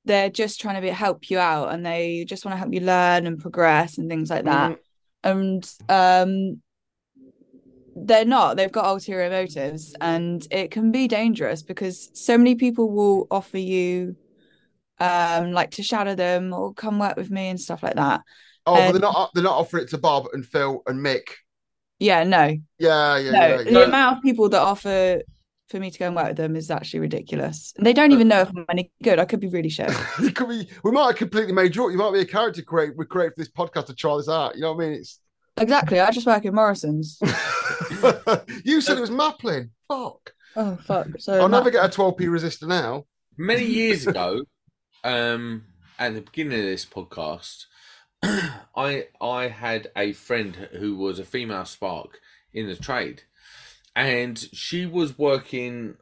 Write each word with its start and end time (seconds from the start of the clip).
they're 0.06 0.28
just 0.28 0.60
trying 0.60 0.74
to 0.74 0.82
be, 0.82 0.88
help 0.88 1.30
you 1.30 1.38
out 1.38 1.72
and 1.72 1.84
they 1.84 2.26
just 2.28 2.44
want 2.44 2.52
to 2.52 2.58
help 2.58 2.72
you 2.74 2.80
learn 2.80 3.26
and 3.26 3.40
progress 3.40 3.96
and 3.96 4.10
things 4.10 4.28
like 4.28 4.44
that 4.44 4.78
and 5.22 5.70
um 5.88 6.60
they're 7.94 8.24
not 8.24 8.56
they've 8.56 8.72
got 8.72 8.86
ulterior 8.86 9.30
motives 9.30 9.94
and 10.00 10.46
it 10.50 10.70
can 10.70 10.90
be 10.92 11.06
dangerous 11.08 11.62
because 11.62 12.10
so 12.14 12.36
many 12.36 12.54
people 12.54 12.90
will 12.90 13.26
offer 13.30 13.58
you 13.58 14.16
um 15.00 15.52
like 15.52 15.70
to 15.72 15.82
shadow 15.82 16.14
them 16.14 16.52
or 16.52 16.72
come 16.74 16.98
work 16.98 17.16
with 17.16 17.30
me 17.30 17.48
and 17.48 17.60
stuff 17.60 17.82
like 17.82 17.94
that 17.96 18.20
Oh, 18.66 18.74
but 18.76 18.86
Um, 18.86 18.92
they're 18.92 19.00
not 19.02 19.30
they're 19.34 19.42
not 19.44 19.58
offering 19.58 19.84
it 19.84 19.90
to 19.90 19.98
Bob 19.98 20.26
and 20.32 20.44
Phil 20.44 20.82
and 20.86 20.98
Mick. 21.04 21.24
yeah 21.98 22.24
no 22.24 22.56
Yeah, 22.78 23.18
yeah, 23.18 23.30
no, 23.30 23.46
yeah. 23.46 23.56
the 23.62 23.70
yeah. 23.70 23.84
amount 23.84 24.16
of 24.18 24.22
people 24.22 24.48
that 24.48 24.60
offer 24.60 25.20
for 25.68 25.80
me 25.80 25.90
to 25.90 25.98
go 25.98 26.06
and 26.06 26.16
work 26.16 26.28
with 26.28 26.36
them 26.36 26.56
is 26.56 26.70
actually 26.70 27.00
ridiculous. 27.00 27.72
And 27.76 27.86
they 27.86 27.94
don't 27.94 28.12
even 28.12 28.28
know 28.28 28.42
if 28.42 28.50
I'm 28.50 28.66
any 28.68 28.90
good. 29.02 29.18
I 29.18 29.24
could 29.24 29.40
be 29.40 29.48
really 29.48 29.70
shit. 29.70 29.88
Could 30.34 30.48
be. 30.48 30.68
We 30.84 30.90
might 30.92 31.06
have 31.06 31.16
completely 31.16 31.52
made 31.54 31.74
you 31.74 31.86
up. 31.86 31.90
You 31.90 31.96
might 31.96 32.12
be 32.12 32.20
a 32.20 32.26
character 32.26 32.60
create. 32.62 32.92
We 32.96 33.06
create 33.06 33.30
for 33.30 33.36
this 33.38 33.50
podcast 33.50 33.86
to 33.86 33.94
try 33.94 34.14
this 34.18 34.28
out. 34.28 34.54
You 34.56 34.60
know 34.60 34.74
what 34.74 34.84
I 34.84 34.88
mean? 34.90 34.98
It's. 35.00 35.20
Exactly. 35.56 36.00
I 36.00 36.10
just 36.10 36.26
work 36.26 36.44
in 36.44 36.54
Morrison's. 36.54 37.18
you 38.64 38.80
said 38.80 38.98
it 38.98 39.00
was 39.00 39.10
Maplin. 39.10 39.70
Fuck. 39.88 40.34
Oh 40.56 40.76
fuck. 40.76 41.08
So 41.18 41.34
I'll 41.34 41.48
ma- 41.48 41.58
never 41.58 41.70
get 41.70 41.84
a 41.84 41.88
12p 41.88 42.20
resistor 42.20 42.68
now. 42.68 43.06
Many 43.36 43.64
years 43.64 44.06
ago, 44.06 44.44
um, 45.02 45.64
at 45.98 46.14
the 46.14 46.20
beginning 46.20 46.60
of 46.60 46.64
this 46.64 46.86
podcast, 46.86 47.66
I 48.22 49.08
I 49.20 49.48
had 49.48 49.88
a 49.96 50.12
friend 50.12 50.68
who 50.78 50.96
was 50.96 51.18
a 51.18 51.24
female 51.24 51.64
spark 51.64 52.20
in 52.52 52.66
the 52.66 52.76
trade, 52.76 53.22
and 53.96 54.38
she 54.38 54.86
was 54.86 55.18
working. 55.18 55.96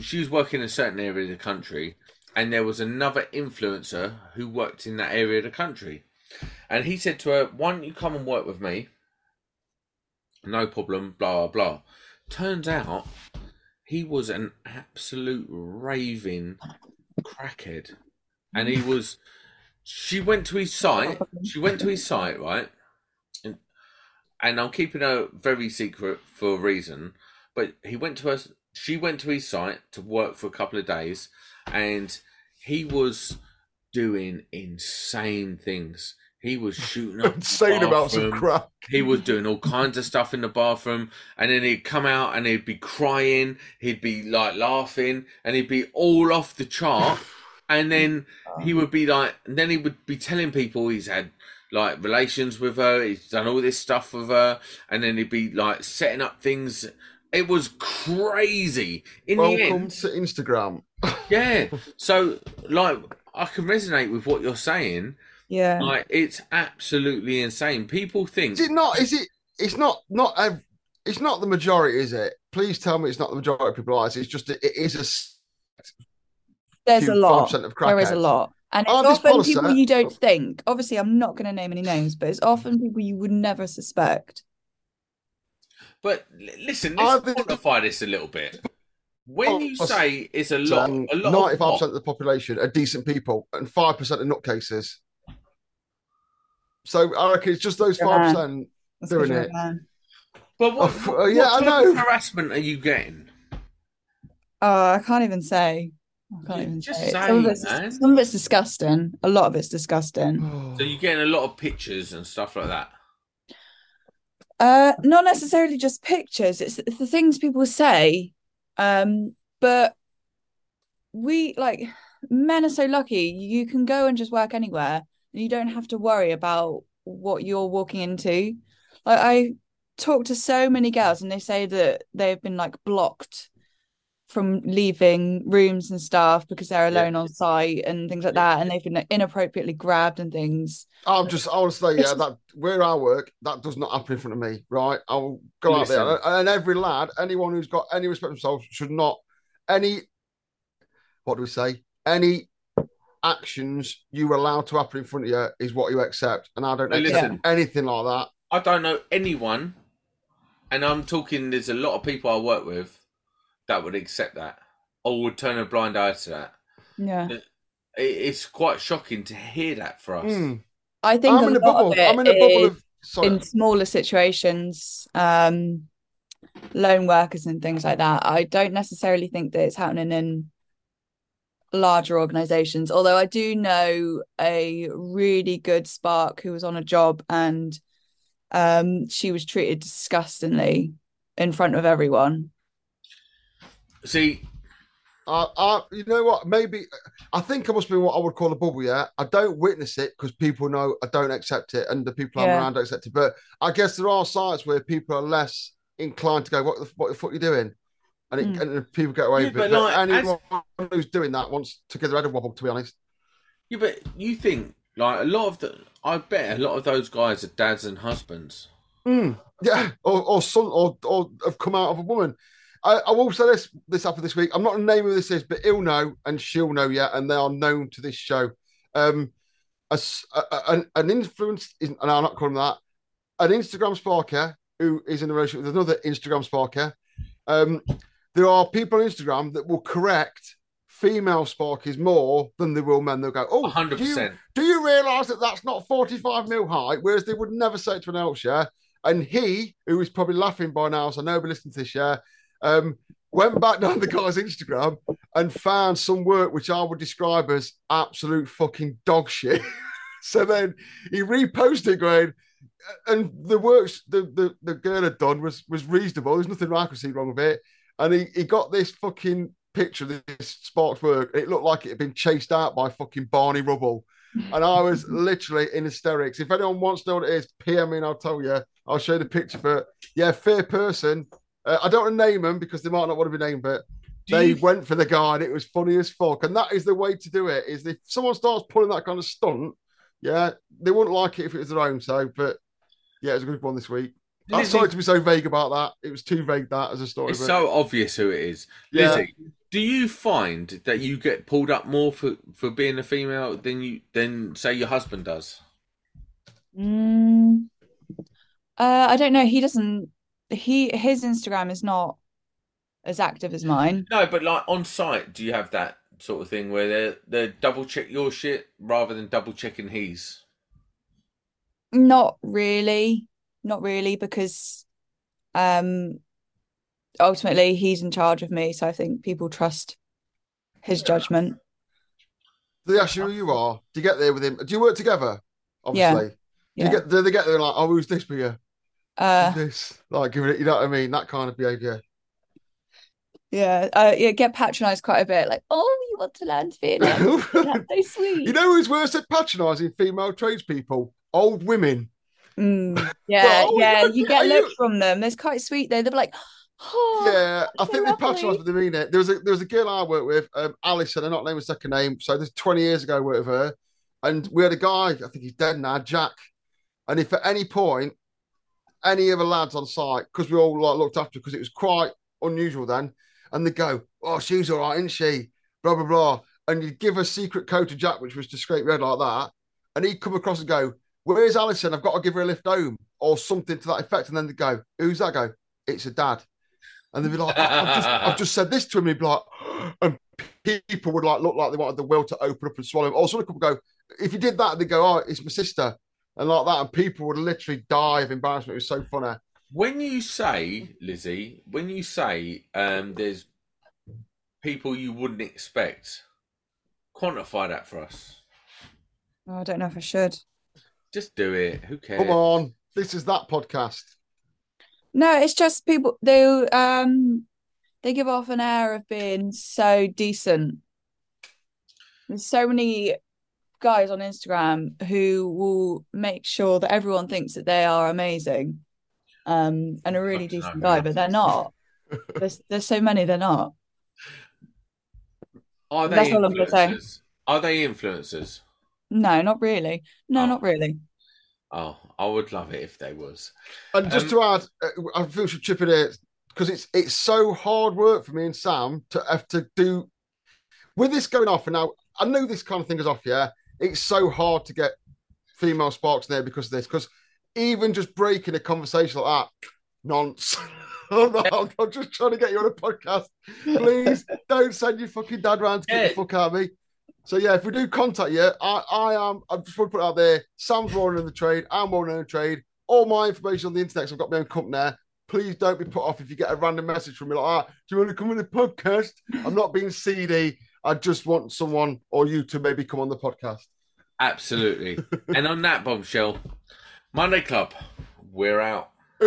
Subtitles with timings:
[0.00, 1.96] She was working in a certain area of the country,
[2.34, 6.04] and there was another influencer who worked in that area of the country,
[6.70, 8.88] and he said to her, "Why don't you come and work with me?"
[10.44, 11.16] No problem.
[11.18, 11.82] Blah blah blah.
[12.30, 13.06] Turns out
[13.88, 16.58] he was an absolute raving
[17.22, 17.92] crackhead
[18.54, 19.16] and he was
[19.82, 22.68] she went to his site she went to his site right
[23.42, 27.14] and, i'm keeping her very secret for a reason
[27.54, 28.38] but he went to her
[28.74, 31.30] she went to his site to work for a couple of days
[31.66, 32.20] and
[32.60, 33.38] he was
[33.92, 37.32] doing insane things He was shooting up.
[37.32, 38.70] the Insane about some crap.
[38.88, 42.36] He was doing all kinds of stuff in the bathroom, and then he'd come out
[42.36, 47.18] and he'd be crying, he'd be like laughing, and he'd be all off the chart.
[47.70, 48.64] And then uh-huh.
[48.64, 51.32] he would be like, and then he would be telling people he's had
[51.70, 55.50] like relations with her, he's done all this stuff with her, and then he'd be
[55.50, 56.86] like setting up things.
[57.32, 59.04] It was crazy.
[59.26, 60.82] In the Welcome end, to Instagram.
[61.28, 61.68] yeah.
[61.98, 62.98] So, like,
[63.34, 65.16] I can resonate with what you're saying.
[65.48, 65.80] Yeah.
[65.82, 67.86] Like, it's absolutely insane.
[67.86, 68.98] People think Is it not?
[68.98, 69.28] Is it?
[69.58, 70.02] It's not.
[70.10, 70.34] Not.
[70.38, 70.62] ev-
[71.06, 72.34] It's not the majority, is it?
[72.52, 74.14] Please tell me it's not the majority of people like.
[74.16, 74.50] It's just.
[74.50, 75.04] it is a.
[76.86, 77.52] There's a lot.
[77.54, 78.52] of There is a lot.
[78.72, 80.62] And it's Oh, often policy- people you don't think.
[80.66, 83.66] Obviously, I'm not going to name any names, but it's often people you would never
[83.66, 84.42] suspect.
[86.02, 86.26] But
[86.66, 88.60] listen, I let's think- quantify this a little bit.
[89.26, 91.72] When you say it's a lot, a lot Ninety-five of what?
[91.74, 94.96] percent of the population are decent people, and five percent are nutcases.
[96.88, 98.68] So I reckon it's just those five percent.
[99.08, 99.52] Doing it.
[99.52, 99.86] man.
[100.58, 102.00] But what, Oh, what, yeah, what I type of know.
[102.02, 103.28] harassment are you getting?
[104.62, 105.92] Oh, I can't even say.
[106.32, 107.10] I can't You even just say.
[107.10, 107.90] say, Some of it's man.
[107.92, 109.12] some of it's disgusting.
[109.22, 110.74] A lot of it's disgusting.
[110.78, 112.90] So you're getting a lot of pictures and stuff like that.
[114.60, 116.60] Uh, not necessarily just pictures.
[116.60, 118.32] It's the things people say.
[118.76, 119.94] Um, but
[121.12, 121.82] we like
[122.30, 123.26] men are so lucky.
[123.30, 125.02] You can go and just work anywhere,
[125.32, 128.54] and you don't have to worry about what you're walking into.
[129.04, 129.52] Like I
[129.96, 133.50] talk to so many girls, and they say that they've been like blocked
[134.28, 137.00] from leaving rooms and stuff because they're Yeah.
[137.02, 140.86] alone on site and things like that, and they've been inappropriately grabbed and things.
[141.06, 144.12] I'm just, I want to say, yeah, that where I work, that does not happen
[144.14, 145.00] in front of me, right?
[145.08, 148.90] I'll go out there, and every lad, anyone who's got any respect for themselves, should
[148.90, 149.16] not
[149.66, 150.00] any.
[151.24, 151.82] What do we say?
[152.04, 152.48] Any
[153.22, 156.76] actions you allow to happen in front of you is what you accept, and I
[156.76, 157.40] don't Hey, accept listen.
[157.44, 158.28] anything like that.
[158.50, 159.74] I don't know anyone,
[160.70, 161.50] and I'm talking.
[161.50, 162.98] There's a lot of people I work with
[163.66, 164.58] that would accept that
[165.04, 166.52] or would turn a blind eye to that.
[166.96, 167.28] Yeah,
[167.96, 170.32] it's quite shocking to hear that for us.
[170.32, 170.54] Hmm.
[171.02, 171.92] I think I'm a in a bubble.
[171.92, 172.82] of it I'm in a bubble of.
[173.04, 173.28] Sorry.
[173.28, 175.84] in smaller situations, um,
[176.74, 178.26] lone workers and things like that.
[178.26, 180.50] I don't necessarily think that it's happening in
[181.72, 187.22] larger organizations, although I do know a really good spark who was on a job
[187.28, 187.78] and
[188.50, 190.94] um, she was treated disgustingly
[191.36, 192.50] in front of everyone.
[194.04, 194.42] See,
[195.26, 196.46] I, I, you know what?
[196.46, 196.84] Maybe
[197.32, 198.82] I think I must be what I would call a bubble.
[198.82, 202.42] Yeah, I don't witness it because people know I don't accept it, and the people
[202.42, 203.12] I'm around don't accept it.
[203.12, 206.90] But I guess there are sites where people are less inclined to go, "What the
[206.96, 207.74] what the fuck are you doing?"
[208.30, 208.60] And, it, Mm.
[208.60, 209.72] and people get away Yeah, with but it.
[209.72, 212.52] But like, as- anyone who's doing that wants to get their head a wobble.
[212.52, 212.94] To be honest,
[213.70, 217.08] yeah, but you think like a lot of the, I bet a lot of those
[217.08, 218.68] guys are dads and husbands.
[219.06, 222.36] Mm, yeah, or or son, or or have come out of a woman.
[222.84, 224.50] I, I will say this this happened this week.
[224.52, 227.30] I'm not the name of this is, but he'll know and she'll know yet, and
[227.30, 228.50] they are known to this show.
[228.94, 229.32] Um,
[229.90, 232.76] a s- a- a- an, an influence, and I'm not calling that,
[233.38, 236.92] an Instagram sparker who is in a relationship with another Instagram sparker.
[237.46, 237.80] Um,
[238.38, 243.20] there are people on Instagram that will correct female sparkies more than they will men.
[243.20, 244.14] They'll go, "Oh, hundred do you-
[244.54, 246.96] do you realise that that's not 45 mil high?
[246.96, 248.66] Whereas they would never say it to an else, yeah?
[249.02, 252.18] And he, who is probably laughing by now, so be listening to this, yeah,
[252.62, 252.96] um,
[253.32, 254.96] went back down the guy's Instagram
[255.34, 259.62] and found some work which I would describe as absolute fucking dog shit.
[260.22, 260.74] so then
[261.10, 262.32] he reposted it going,
[263.08, 266.34] and the works the, the, the girl had done was was reasonable.
[266.34, 267.60] There's nothing I could see wrong with it.
[267.98, 271.30] And he, he got this fucking picture of this Sparks work.
[271.34, 274.04] It looked like it had been chased out by fucking Barney Rubble.
[274.52, 276.40] And I was literally in hysterics.
[276.40, 278.60] If anyone wants to know what it is, PM me and I'll tell you.
[278.86, 279.58] I'll show you the picture.
[279.58, 281.26] But yeah, fair person.
[281.64, 283.62] Uh, I don't want to name them because they might not want to be named,
[283.62, 283.82] but
[284.26, 286.44] Do they you, went for the guy and it was funny as fuck.
[286.44, 287.64] And that is the way to do it.
[287.66, 289.74] Is if someone starts pulling that kind of stunt,
[290.22, 292.00] yeah, they wouldn't like it if it was their own.
[292.00, 292.56] So, but
[293.22, 294.14] yeah, it was a good one this week.
[294.52, 296.06] I'm Lizzie, sorry to be so vague about that.
[296.06, 297.30] It was too vague that as a story.
[297.30, 298.66] it's but- so obvious who it is.
[298.92, 299.10] Yeah.
[299.10, 299.34] Lizzie,
[299.70, 303.82] do you find that you get pulled up more for, for being a female than
[303.82, 305.60] you than say your husband does?
[306.78, 307.68] Mm,
[308.78, 309.46] uh, I don't know.
[309.46, 310.08] He doesn't.
[310.50, 312.16] He his Instagram is not
[313.04, 314.06] as active as mine.
[314.10, 317.52] No, but like on site, do you have that sort of thing where they they
[317.60, 320.40] double check your shit rather than double checking his?
[321.92, 323.27] Not really,
[323.64, 324.86] not really, because
[325.54, 326.20] um,
[327.20, 329.96] ultimately he's in charge of me, so I think people trust
[330.82, 331.56] his judgment.
[332.86, 333.80] Do they ask you who you are?
[333.92, 334.56] Do you get there with him?
[334.56, 335.40] Do you work together
[335.84, 336.30] Obviously,
[336.74, 336.84] Yeah.
[336.86, 338.56] you get do they get there like, oh, who's this for you?
[339.16, 341.10] Uh, this like giving it, you know what I mean?
[341.10, 342.00] That kind of behaviour.
[343.50, 345.48] yeah, uh, yeah, get patronized quite a bit.
[345.48, 347.00] Like, oh, you want to learn to be an?
[347.00, 348.46] That's so sweet.
[348.46, 351.14] You know who's worse at patronising female tradespeople?
[351.32, 352.10] Old women.
[352.58, 355.22] Mm, yeah, Oh, yeah, you get looks from them.
[355.22, 356.02] It's quite sweet though.
[356.02, 356.34] They're like,
[356.80, 358.34] oh, yeah, I so think they lovely.
[358.34, 359.10] patronise, but they mean it.
[359.10, 361.24] There was a there was a girl I worked with, um, Alison.
[361.24, 362.20] I'm not naming a second name.
[362.20, 363.74] So this 20 years ago, I worked with her,
[364.22, 365.10] and we had a guy.
[365.10, 366.32] I think he's dead now, Jack.
[367.08, 368.12] And if at any point
[369.04, 371.68] any of the lads on site, because we all like looked after, because it was
[371.68, 373.12] quite unusual then,
[373.52, 375.50] and they go, "Oh, she's all right, isn't she?"
[375.82, 378.84] Blah blah blah, and you'd give a secret code to Jack, which was to scrape
[378.84, 379.50] red like that,
[379.96, 380.94] and he'd come across and go,
[381.36, 381.94] "Where's Alison?
[381.94, 384.46] I've got to give her a lift home," or something to that effect, and then
[384.46, 385.52] they go, "Who's that?" I go,
[385.86, 386.42] "It's a dad."
[387.12, 389.06] And they'd be like, "I- I've just, I've just said this to him.
[389.06, 389.40] He'd be like,
[390.02, 390.18] and
[390.64, 393.14] people would like look like they wanted the will to open up and swallow him.
[393.14, 393.78] Or some people go,
[394.20, 395.96] if you did that, they go, oh, it's my sister.
[396.36, 396.80] And like that.
[396.80, 398.72] And people would literally die of embarrassment.
[398.72, 399.36] It was so funny.
[399.72, 403.46] When you say, Lizzie, when you say um, there's
[404.62, 406.22] people you wouldn't expect,
[407.16, 408.42] quantify that for us.
[409.48, 410.38] Oh, I don't know if I should.
[411.12, 411.84] Just do it.
[411.84, 412.18] Who cares?
[412.20, 412.74] Come on.
[412.94, 414.02] This is that podcast.
[415.14, 417.44] No, it's just people they um
[418.02, 420.78] they give off an air of being so decent.
[422.28, 423.14] There's so many
[423.80, 428.80] guys on Instagram who will make sure that everyone thinks that they are amazing.
[429.46, 431.72] Um and a really I'd love to know decent guy, that but they're not.
[432.36, 433.72] There's there's so many they're not.
[435.90, 436.88] Are they That's all I'm gonna say.
[436.88, 437.20] influencers?
[437.46, 438.60] Are they influencers?
[439.10, 440.02] No, not really.
[440.28, 440.46] No, Oh.
[440.46, 440.98] not really.
[441.70, 443.52] Oh, I would love it if they was.
[443.94, 446.12] And just Um, to add, uh, I feel we should chip in here
[446.48, 450.10] because it's it's so hard work for me and Sam to have to do
[450.96, 451.66] with this going off.
[451.66, 453.50] And now I know this kind of thing is off, yeah.
[453.80, 454.92] It's so hard to get
[455.56, 456.86] female sparks in there because of this.
[456.86, 457.08] Because
[457.54, 459.68] even just breaking a conversation like that,
[460.04, 460.56] nonce.
[461.10, 463.26] I'm, not, I'm not just trying to get you on a podcast.
[463.64, 466.08] Please don't send your fucking dad round to get Yeah.
[466.08, 466.70] the fuck out of me.
[467.28, 469.42] So yeah, if we do contact you, I, I am.
[469.50, 470.44] I just want to put out there.
[470.56, 471.66] Sam's rolling in the trade.
[471.70, 472.62] I'm rolling in the trade.
[472.86, 474.08] All my information on the internet.
[474.08, 474.96] So I've got my own company.
[475.28, 477.66] Please don't be put off if you get a random message from me like, ah,
[477.66, 479.12] "Do you want to come on the podcast?"
[479.44, 480.56] I'm not being seedy.
[480.82, 483.60] I just want someone or you to maybe come on the podcast.
[484.18, 484.98] Absolutely.
[485.36, 486.38] and on that bombshell,
[487.12, 487.74] Monday Club,
[488.32, 488.92] we're out.